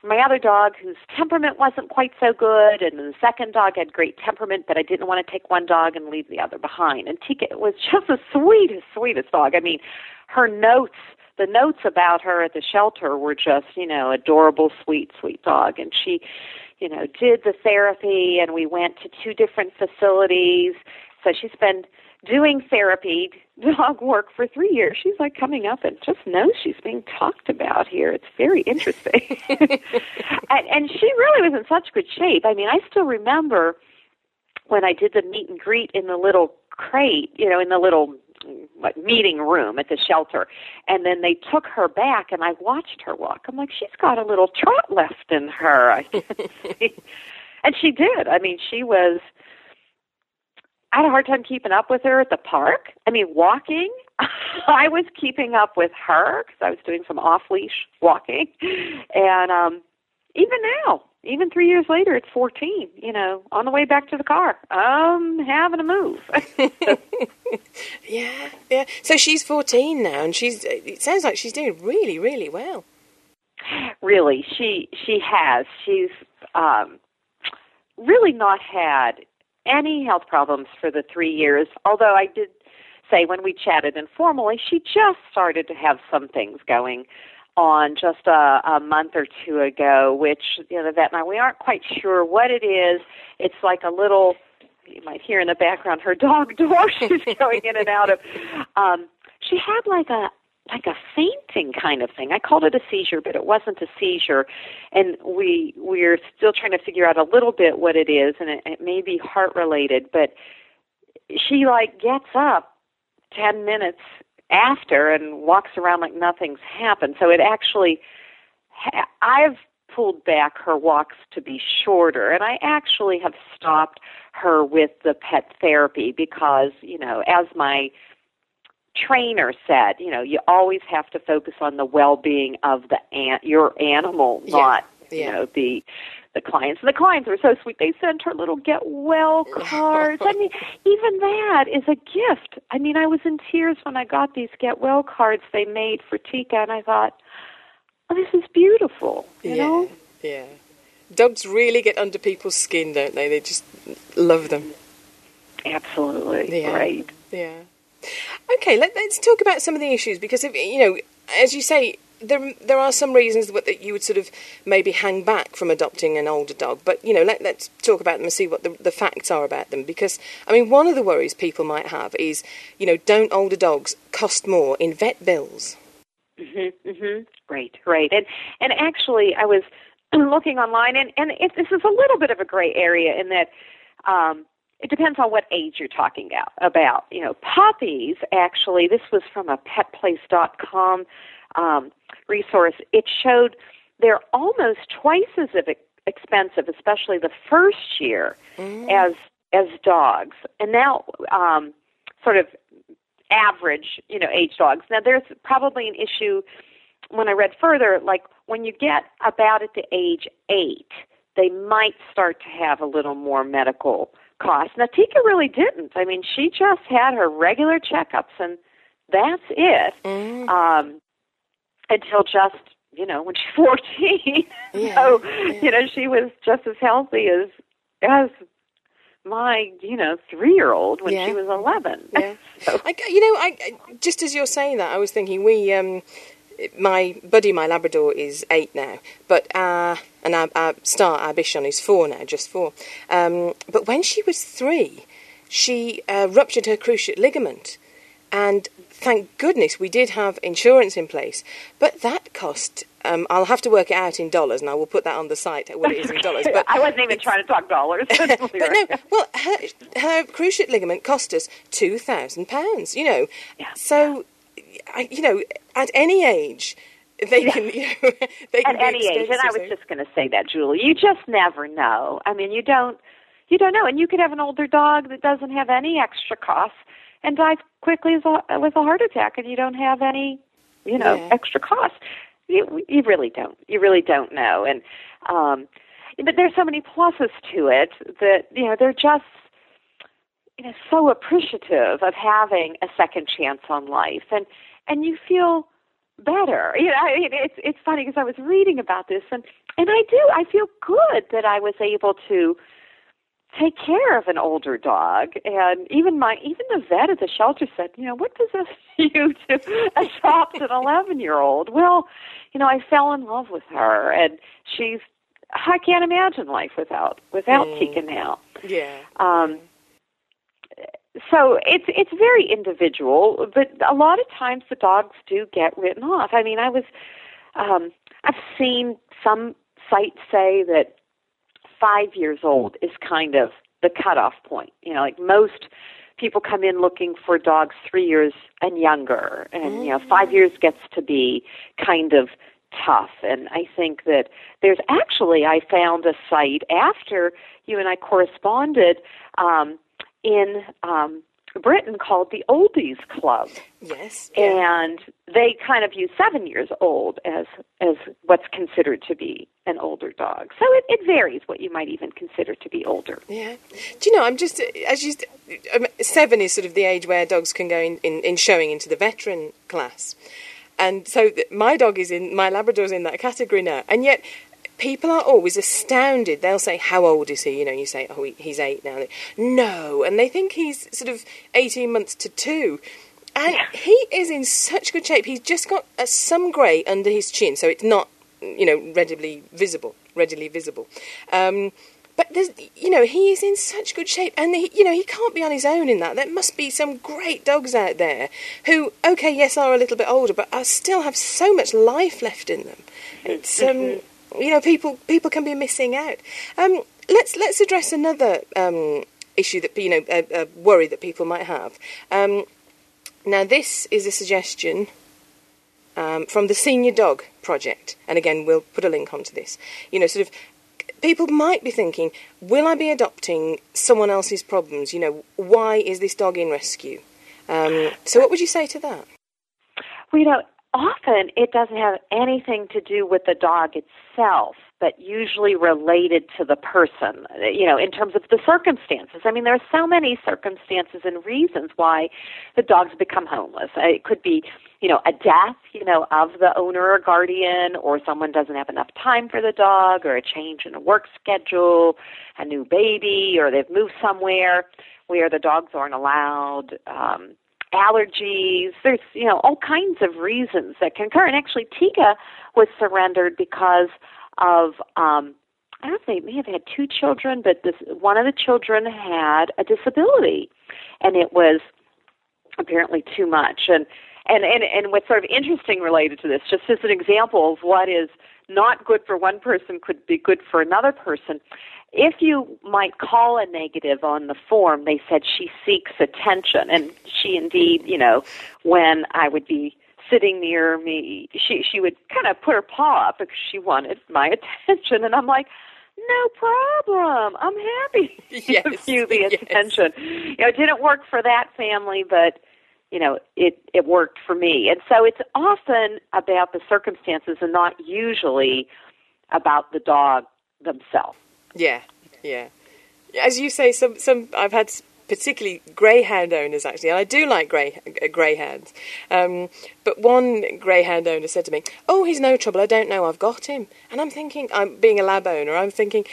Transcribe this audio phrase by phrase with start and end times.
[0.03, 4.17] my other dog whose temperament wasn't quite so good and the second dog had great
[4.17, 7.07] temperament but i didn't want to take one dog and leave the other behind.
[7.07, 9.53] And tika was just the sweetest sweetest dog.
[9.55, 9.79] I mean
[10.27, 10.97] her notes
[11.37, 15.77] the notes about her at the shelter were just you know adorable sweet sweet dog.
[15.77, 16.19] And she
[16.81, 20.73] you know, did the therapy and we went to two different facilities.
[21.23, 21.83] So she's been
[22.25, 23.29] doing therapy,
[23.77, 24.97] dog work for three years.
[25.01, 28.11] She's like coming up and just knows she's being talked about here.
[28.11, 29.37] It's very interesting.
[29.49, 32.45] and, and she really was in such good shape.
[32.45, 33.77] I mean, I still remember
[34.67, 37.77] when I did the meet and greet in the little crate, you know, in the
[37.77, 38.15] little
[38.75, 40.47] what, meeting room at the shelter.
[40.87, 43.45] And then they took her back, and I watched her walk.
[43.47, 45.91] I'm like, she's got a little trot left in her.
[45.91, 46.05] I
[46.79, 46.95] see.
[47.63, 48.27] And she did.
[48.27, 49.19] I mean, she was.
[50.93, 52.93] I had a hard time keeping up with her at the park.
[53.07, 53.91] I mean, walking.
[54.67, 58.47] I was keeping up with her because I was doing some off leash walking,
[59.13, 59.81] and um,
[60.33, 64.17] even now, even three years later, it's 14, you know, on the way back to
[64.17, 64.57] the car.
[64.71, 66.19] I'm having to move.
[68.09, 68.85] yeah, yeah.
[69.03, 72.83] So she's 14 now, and she's, it sounds like she's doing really, really well.
[74.01, 75.67] Really, she she has.
[75.85, 76.09] She's
[76.55, 76.99] um,
[77.95, 79.11] really not had
[79.67, 81.67] any health problems for the three years.
[81.85, 82.49] Although I did
[83.11, 87.05] say when we chatted informally, she just started to have some things going
[87.57, 91.23] on just a, a month or two ago, which you know the vet and I
[91.23, 93.01] we aren't quite sure what it is.
[93.39, 94.35] It's like a little
[94.85, 98.19] you might hear in the background her dog door she's going in and out of.
[98.75, 99.07] Um,
[99.39, 100.29] she had like a
[100.69, 102.31] like a fainting kind of thing.
[102.31, 104.45] I called it a seizure, but it wasn't a seizure,
[104.91, 108.49] and we we're still trying to figure out a little bit what it is, and
[108.49, 110.05] it, it may be heart related.
[110.11, 110.33] But
[111.29, 112.77] she like gets up
[113.35, 113.99] ten minutes
[114.51, 117.15] after and walks around like nothing's happened.
[117.19, 117.99] So it actually,
[118.69, 119.57] ha- I've
[119.93, 123.99] pulled back her walks to be shorter, and I actually have stopped
[124.33, 127.91] her with the pet therapy because, you know, as my
[128.95, 133.39] trainer said, you know, you always have to focus on the well-being of the an-
[133.43, 134.57] your animal, Yeah.
[134.57, 135.83] not you know the
[136.33, 136.81] the clients.
[136.81, 137.77] And the clients were so sweet.
[137.79, 140.21] They sent her little get well cards.
[140.25, 140.49] I mean,
[140.85, 142.59] even that is a gift.
[142.71, 146.01] I mean, I was in tears when I got these get well cards they made
[146.07, 147.19] for Tika, and I thought,
[148.09, 149.27] oh, this is beautiful.
[149.43, 149.89] You yeah, know.
[150.23, 150.45] yeah.
[151.13, 153.27] Dogs really get under people's skin, don't they?
[153.27, 153.65] They just
[154.15, 154.73] love them.
[155.65, 156.61] Absolutely.
[156.61, 156.73] Yeah.
[156.73, 157.09] Right.
[157.31, 157.59] Yeah.
[158.55, 160.97] Okay, let, us talk about some of the issues because if you know,
[161.37, 164.29] as you say, there there are some reasons that that you would sort of
[164.65, 166.79] maybe hang back from adopting an older dog.
[166.85, 169.43] But you know, let let's talk about them and see what the, the facts are
[169.43, 169.83] about them.
[169.83, 172.43] Because I mean, one of the worries people might have is,
[172.77, 175.77] you know, don't older dogs cost more in vet bills?
[176.39, 177.23] Mm-hmm, mm-hmm.
[177.49, 178.11] Right, right.
[178.11, 178.25] And
[178.59, 179.63] and actually, I was
[180.13, 183.29] looking online, and and it, this is a little bit of a gray area in
[183.29, 183.49] that
[184.05, 184.45] um,
[184.79, 186.53] it depends on what age you're talking about.
[186.61, 188.15] About you know, puppies.
[188.31, 191.05] Actually, this was from a PetPlace.com
[191.55, 191.91] um,
[192.27, 192.75] resource.
[192.91, 193.55] It showed
[193.99, 195.49] they're almost twice as
[196.07, 199.13] expensive, especially the first year, as
[199.53, 200.37] as dogs.
[200.59, 201.73] And now, um,
[202.23, 202.47] sort of
[203.31, 204.85] average, you know, age dogs.
[204.89, 206.41] Now, there's probably an issue
[207.09, 210.91] when I read further, like when you get about at the age eight,
[211.35, 214.73] they might start to have a little more medical costs.
[214.77, 215.91] Now, Tika really didn't.
[215.95, 218.57] I mean, she just had her regular checkups, and
[219.11, 219.93] that's it.
[220.03, 220.49] Mm.
[220.49, 221.01] Um,
[221.91, 222.55] until just
[222.93, 224.43] you know when she's 14.
[224.73, 225.61] Yeah, so yeah.
[225.61, 227.49] you know she was just as healthy as
[228.01, 228.29] as
[229.23, 231.27] my you know three year old when Yeah.
[231.27, 232.09] she was 11.
[232.13, 232.35] Yeah.
[232.61, 236.03] So- I, you know, I, just as you're saying that, I was thinking we, um,
[236.77, 241.67] my buddy, my Labrador is eight now, but uh, and our, our star, our Bichon,
[241.67, 242.73] is four now, just four.
[243.09, 245.05] Um, but when she was three,
[245.49, 247.77] she uh, ruptured her cruciate ligament,
[248.31, 248.69] and
[249.01, 251.43] thank goodness we did have insurance in place.
[251.79, 252.85] But that cost.
[253.03, 255.27] Um, I'll have to work it out in dollars, and I will put that on
[255.27, 256.45] the site what it is in dollars.
[256.53, 258.05] But I wasn't even trying to talk dollars.
[258.09, 259.57] but no, well, her,
[259.99, 262.95] her cruciate ligament cost us two thousand pounds.
[262.95, 263.27] You know,
[263.59, 264.25] Yeah, so
[264.93, 265.41] I, you know,
[265.75, 266.77] at any age,
[267.29, 268.11] they can, you know,
[268.51, 269.29] they can at be any age.
[269.29, 270.79] And I was just going to say that, Julie.
[270.81, 272.19] You just never know.
[272.25, 272.97] I mean, you don't,
[273.49, 273.85] you don't know.
[273.85, 276.77] And you could have an older dog that doesn't have any extra costs
[277.23, 280.39] and die quickly as a, with a heart attack, and you don't have any,
[280.85, 281.27] you know, Yeah.
[281.31, 281.97] extra costs.
[282.47, 283.57] You, you really don't.
[283.67, 284.65] You really don't know.
[284.67, 284.81] And
[285.29, 285.67] um,
[286.23, 289.23] but there's so many pluses to it that you know they're just
[290.57, 294.45] you know so appreciative of having a second chance on life, and
[294.87, 295.67] and you feel
[296.19, 296.75] better.
[296.77, 299.43] You know, I mean, it's it's funny because I was reading about this, and
[299.77, 300.19] and I do.
[300.33, 302.57] I feel good that I was able to
[303.59, 307.67] take care of an older dog, and even my even the vet at the shelter
[307.75, 311.69] said, you know, what possessed you to adopt an eleven year old?
[311.69, 312.07] Well,
[312.53, 314.99] you know, I fell in love with her, and she's.
[315.53, 317.79] I can't imagine life without without Mm.
[317.79, 318.39] Tika now.
[318.63, 318.99] Yeah.
[319.17, 319.59] Um,
[321.29, 326.03] so it's it's very individual, but a lot of times the dogs do get written
[326.03, 326.29] off.
[326.33, 326.83] I mean, I was
[327.55, 327.91] um,
[328.23, 329.55] I've seen some
[329.89, 330.95] sites say that
[331.81, 333.49] five years old is kind of
[333.81, 334.71] the cutoff point.
[334.83, 335.67] You know, like most
[336.17, 340.51] people come in looking for dogs three years and younger, and you know, five years
[340.61, 341.43] gets to be
[341.83, 342.29] kind of
[342.85, 343.09] tough.
[343.23, 344.29] And I think that
[344.61, 347.33] there's actually I found a site after
[347.65, 348.97] you and I corresponded
[349.37, 349.77] um,
[350.23, 351.23] in um,
[351.59, 353.49] Britain called the Oldies Club
[353.81, 354.31] Yes.
[354.37, 354.83] Yeah.
[354.83, 354.99] and
[355.33, 357.45] they kind of use seven years old as
[357.81, 360.51] as what's considered to be an older dog.
[360.59, 363.19] So it, it varies what you might even consider to be older.
[363.27, 363.55] Yeah.
[363.99, 365.13] Do you know, I'm just, as you,
[365.75, 368.71] um, seven is sort of the age where dogs can go in, in, in showing
[368.71, 370.15] into the veteran class.
[370.79, 373.83] And so my dog is in, my Labrador's in that category now.
[373.87, 374.23] And yet,
[374.81, 376.41] people are always astounded.
[376.41, 377.59] They'll say, How old is he?
[377.59, 379.05] You know, you say, Oh, he, he's eight now.
[379.37, 380.03] No.
[380.03, 381.23] And they think he's sort of
[381.53, 382.81] 18 months to two.
[383.33, 385.25] And he is in such good shape.
[385.25, 388.09] He's just got uh, some grey under his chin, so it's not,
[388.41, 389.95] you know, readily visible.
[390.15, 390.87] Readily visible.
[391.31, 391.71] Um,
[392.17, 395.03] but there's, you know, he is in such good shape, and he, you know, he
[395.03, 396.17] can't be on his own in that.
[396.17, 398.27] There must be some great dogs out there
[398.65, 402.21] who, okay, yes, are a little bit older, but are still have so much life
[402.21, 402.77] left in them.
[403.23, 404.01] It's, um,
[404.39, 406.17] you know, people people can be missing out.
[406.57, 409.03] Um, let's let's address another um,
[409.37, 411.77] issue that you know, a, a worry that people might have.
[412.11, 412.45] Um,
[413.25, 414.87] now, this is a suggestion
[415.95, 419.57] um, from the Senior Dog Project, and again, we'll put a link onto this.
[419.91, 420.33] You know, sort of,
[421.01, 424.93] people might be thinking, will I be adopting someone else's problems?
[424.93, 427.01] You know, why is this dog in rescue?
[427.47, 429.05] Um, so, what would you say to that?
[430.11, 430.41] Well, you know,
[430.73, 436.45] often it doesn't have anything to do with the dog itself, but usually related to
[436.45, 439.21] the person, you know, in terms of the circumstances.
[439.25, 442.09] I mean, there are so many circumstances and reasons why
[442.55, 443.69] the dogs become homeless.
[443.75, 444.43] It could be,
[444.79, 448.69] you know, a death, you know, of the owner or guardian, or someone doesn't have
[448.69, 451.97] enough time for the dog, or a change in a work schedule,
[452.39, 454.65] a new baby, or they've moved somewhere
[455.07, 456.79] where the dogs aren't allowed.
[456.87, 457.35] Um,
[457.73, 458.71] allergies.
[458.83, 461.25] There's, you know, all kinds of reasons that can occur.
[461.25, 462.15] And actually, Tika
[462.55, 463.89] was surrendered because
[464.37, 465.35] of, um,
[465.81, 468.33] I don't know if they may have had two children, but this one of the
[468.33, 470.49] children had a disability,
[471.01, 471.59] and it was
[472.59, 473.61] apparently too much.
[473.67, 473.85] And
[474.27, 477.59] and and and what's sort of interesting related to this, just as an example of
[477.63, 478.09] what is
[478.53, 481.39] not good for one person could be good for another person
[481.93, 486.91] if you might call a negative on the form, they said she seeks attention, and
[487.05, 488.23] she indeed, you know,
[488.63, 489.75] when I would be
[490.09, 493.99] sitting near me, she she would kind of put her paw up because she wanted
[494.09, 494.27] my
[494.67, 495.47] attention, and I'm like,
[495.97, 499.33] no problem, I'm happy yes, to give you the yes.
[499.41, 499.91] attention.
[499.97, 502.39] You know, it didn't work for that family, but
[502.91, 507.51] you know, it it worked for me, and so it's often about the circumstances and
[507.51, 508.67] not usually
[509.31, 510.25] about the dog
[510.63, 511.17] themselves.
[511.55, 511.81] Yeah,
[512.21, 512.49] yeah.
[513.19, 514.71] As you say, some some I've had
[515.07, 518.73] particularly greyhound owners actually, and I do like grey uh, greyhounds.
[519.09, 519.49] Um,
[519.83, 522.61] but one greyhound owner said to me, "Oh, he's no trouble.
[522.61, 523.05] I don't know.
[523.05, 525.55] I've got him." And I'm thinking, I'm being a lab owner.
[525.55, 526.05] I'm thinking.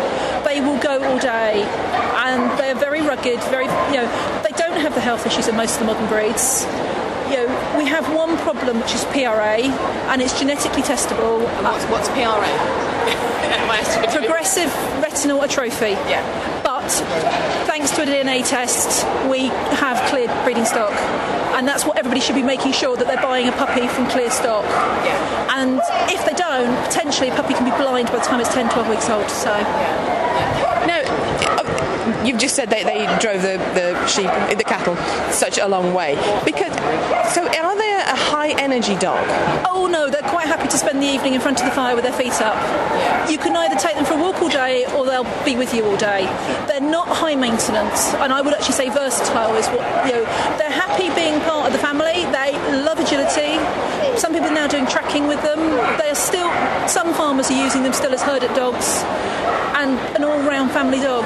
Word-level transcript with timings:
They 0.44 0.60
will 0.60 0.78
go 0.78 1.02
all 1.04 1.18
day, 1.18 1.62
and 1.62 2.58
they 2.58 2.70
are 2.70 2.74
very 2.74 3.02
rugged. 3.02 3.38
Very, 3.44 3.66
you 3.66 4.02
know, 4.02 4.42
they 4.42 4.50
don't 4.56 4.80
have 4.80 4.94
the 4.94 5.00
health 5.00 5.26
issues 5.26 5.46
of 5.46 5.54
most 5.54 5.74
of 5.74 5.80
the 5.80 5.86
modern 5.86 6.08
breeds 6.08 6.66
you 7.30 7.34
know, 7.34 7.74
we 7.76 7.84
have 7.84 8.06
one 8.14 8.36
problem 8.38 8.78
which 8.80 8.94
is 8.94 9.04
PRA, 9.06 9.58
and 10.10 10.22
it's 10.22 10.38
genetically 10.38 10.82
testable. 10.82 11.42
What's, 11.62 11.84
what's 11.86 12.08
PRA? 12.10 12.46
Progressive 14.12 14.72
retinal 15.02 15.42
atrophy. 15.42 15.90
Yeah 16.08 16.56
thanks 16.90 17.90
to 17.92 18.02
a 18.02 18.06
DNA 18.06 18.46
test, 18.46 19.06
we 19.28 19.48
have 19.76 19.98
cleared 20.08 20.30
breeding 20.44 20.64
stock. 20.64 20.92
And 21.56 21.66
that's 21.66 21.84
what 21.86 21.96
everybody 21.96 22.20
should 22.20 22.34
be 22.34 22.42
making 22.42 22.72
sure 22.72 22.96
that 22.96 23.06
they're 23.06 23.22
buying 23.22 23.48
a 23.48 23.52
puppy 23.52 23.88
from 23.88 24.06
clear 24.08 24.30
stock. 24.30 24.64
Yeah. 24.64 25.56
And 25.56 25.80
if 26.10 26.24
they 26.26 26.34
don't, 26.34 26.76
potentially 26.84 27.30
a 27.30 27.34
puppy 27.34 27.54
can 27.54 27.64
be 27.64 27.76
blind 27.76 28.08
by 28.08 28.18
the 28.18 28.24
time 28.24 28.40
it's 28.40 28.52
10, 28.52 28.68
12 28.70 28.88
weeks 28.88 29.08
old. 29.08 29.28
So. 29.30 29.50
Yeah. 29.56 30.16
Uh, 31.58 31.95
you've 32.26 32.38
just 32.38 32.56
said 32.56 32.70
they, 32.70 32.82
they 32.84 33.06
drove 33.20 33.42
the, 33.42 33.58
the 33.74 34.06
sheep, 34.06 34.30
the 34.56 34.64
cattle, 34.64 34.96
such 35.32 35.58
a 35.58 35.66
long 35.66 35.94
way. 35.94 36.14
Because 36.44 36.72
so, 37.32 37.46
are 37.46 37.76
they 37.76 37.92
a 37.94 38.16
high 38.16 38.50
energy 38.60 38.96
dog? 38.96 39.24
Oh 39.66 39.86
no, 39.90 40.10
they're 40.10 40.22
quite 40.22 40.46
happy 40.46 40.68
to 40.68 40.78
spend 40.78 41.02
the 41.02 41.06
evening 41.06 41.34
in 41.34 41.40
front 41.40 41.60
of 41.60 41.66
the 41.66 41.72
fire 41.72 41.94
with 41.94 42.04
their 42.04 42.12
feet 42.12 42.40
up. 42.40 42.56
You 43.30 43.38
can 43.38 43.56
either 43.56 43.76
take 43.76 43.94
them 43.94 44.04
for 44.04 44.14
a 44.14 44.18
walk 44.20 44.40
all 44.42 44.48
day 44.48 44.86
or 44.94 45.04
they'll 45.04 45.44
be 45.44 45.56
with 45.56 45.74
you 45.74 45.84
all 45.84 45.96
day. 45.96 46.26
They're 46.66 46.80
not 46.80 47.08
high 47.08 47.34
maintenance, 47.34 48.14
and 48.14 48.32
I 48.32 48.40
would 48.40 48.54
actually 48.54 48.74
say 48.74 48.88
versatile 48.88 49.54
is 49.56 49.66
what 49.68 50.06
you 50.06 50.12
know. 50.12 50.24
They're 50.58 50.70
happy 50.70 51.14
being 51.14 51.40
part 51.42 51.66
of 51.66 51.72
the 51.72 51.78
family. 51.78 52.24
They 52.32 52.52
love 52.82 52.98
agility. 52.98 53.58
Some 54.18 54.32
people 54.32 54.48
are 54.48 54.54
now 54.54 54.66
doing 54.66 54.86
tracking 54.86 55.26
with 55.26 55.42
them. 55.42 55.58
They 55.98 56.10
are 56.10 56.14
still 56.14 56.50
some 56.88 57.12
farmers 57.14 57.50
are 57.50 57.64
using 57.64 57.82
them 57.82 57.92
still 57.92 58.12
as 58.12 58.22
herd 58.22 58.42
dogs, 58.54 59.02
and 59.76 59.98
an 60.16 60.24
all-round 60.24 60.70
family 60.70 61.00
dog. 61.00 61.24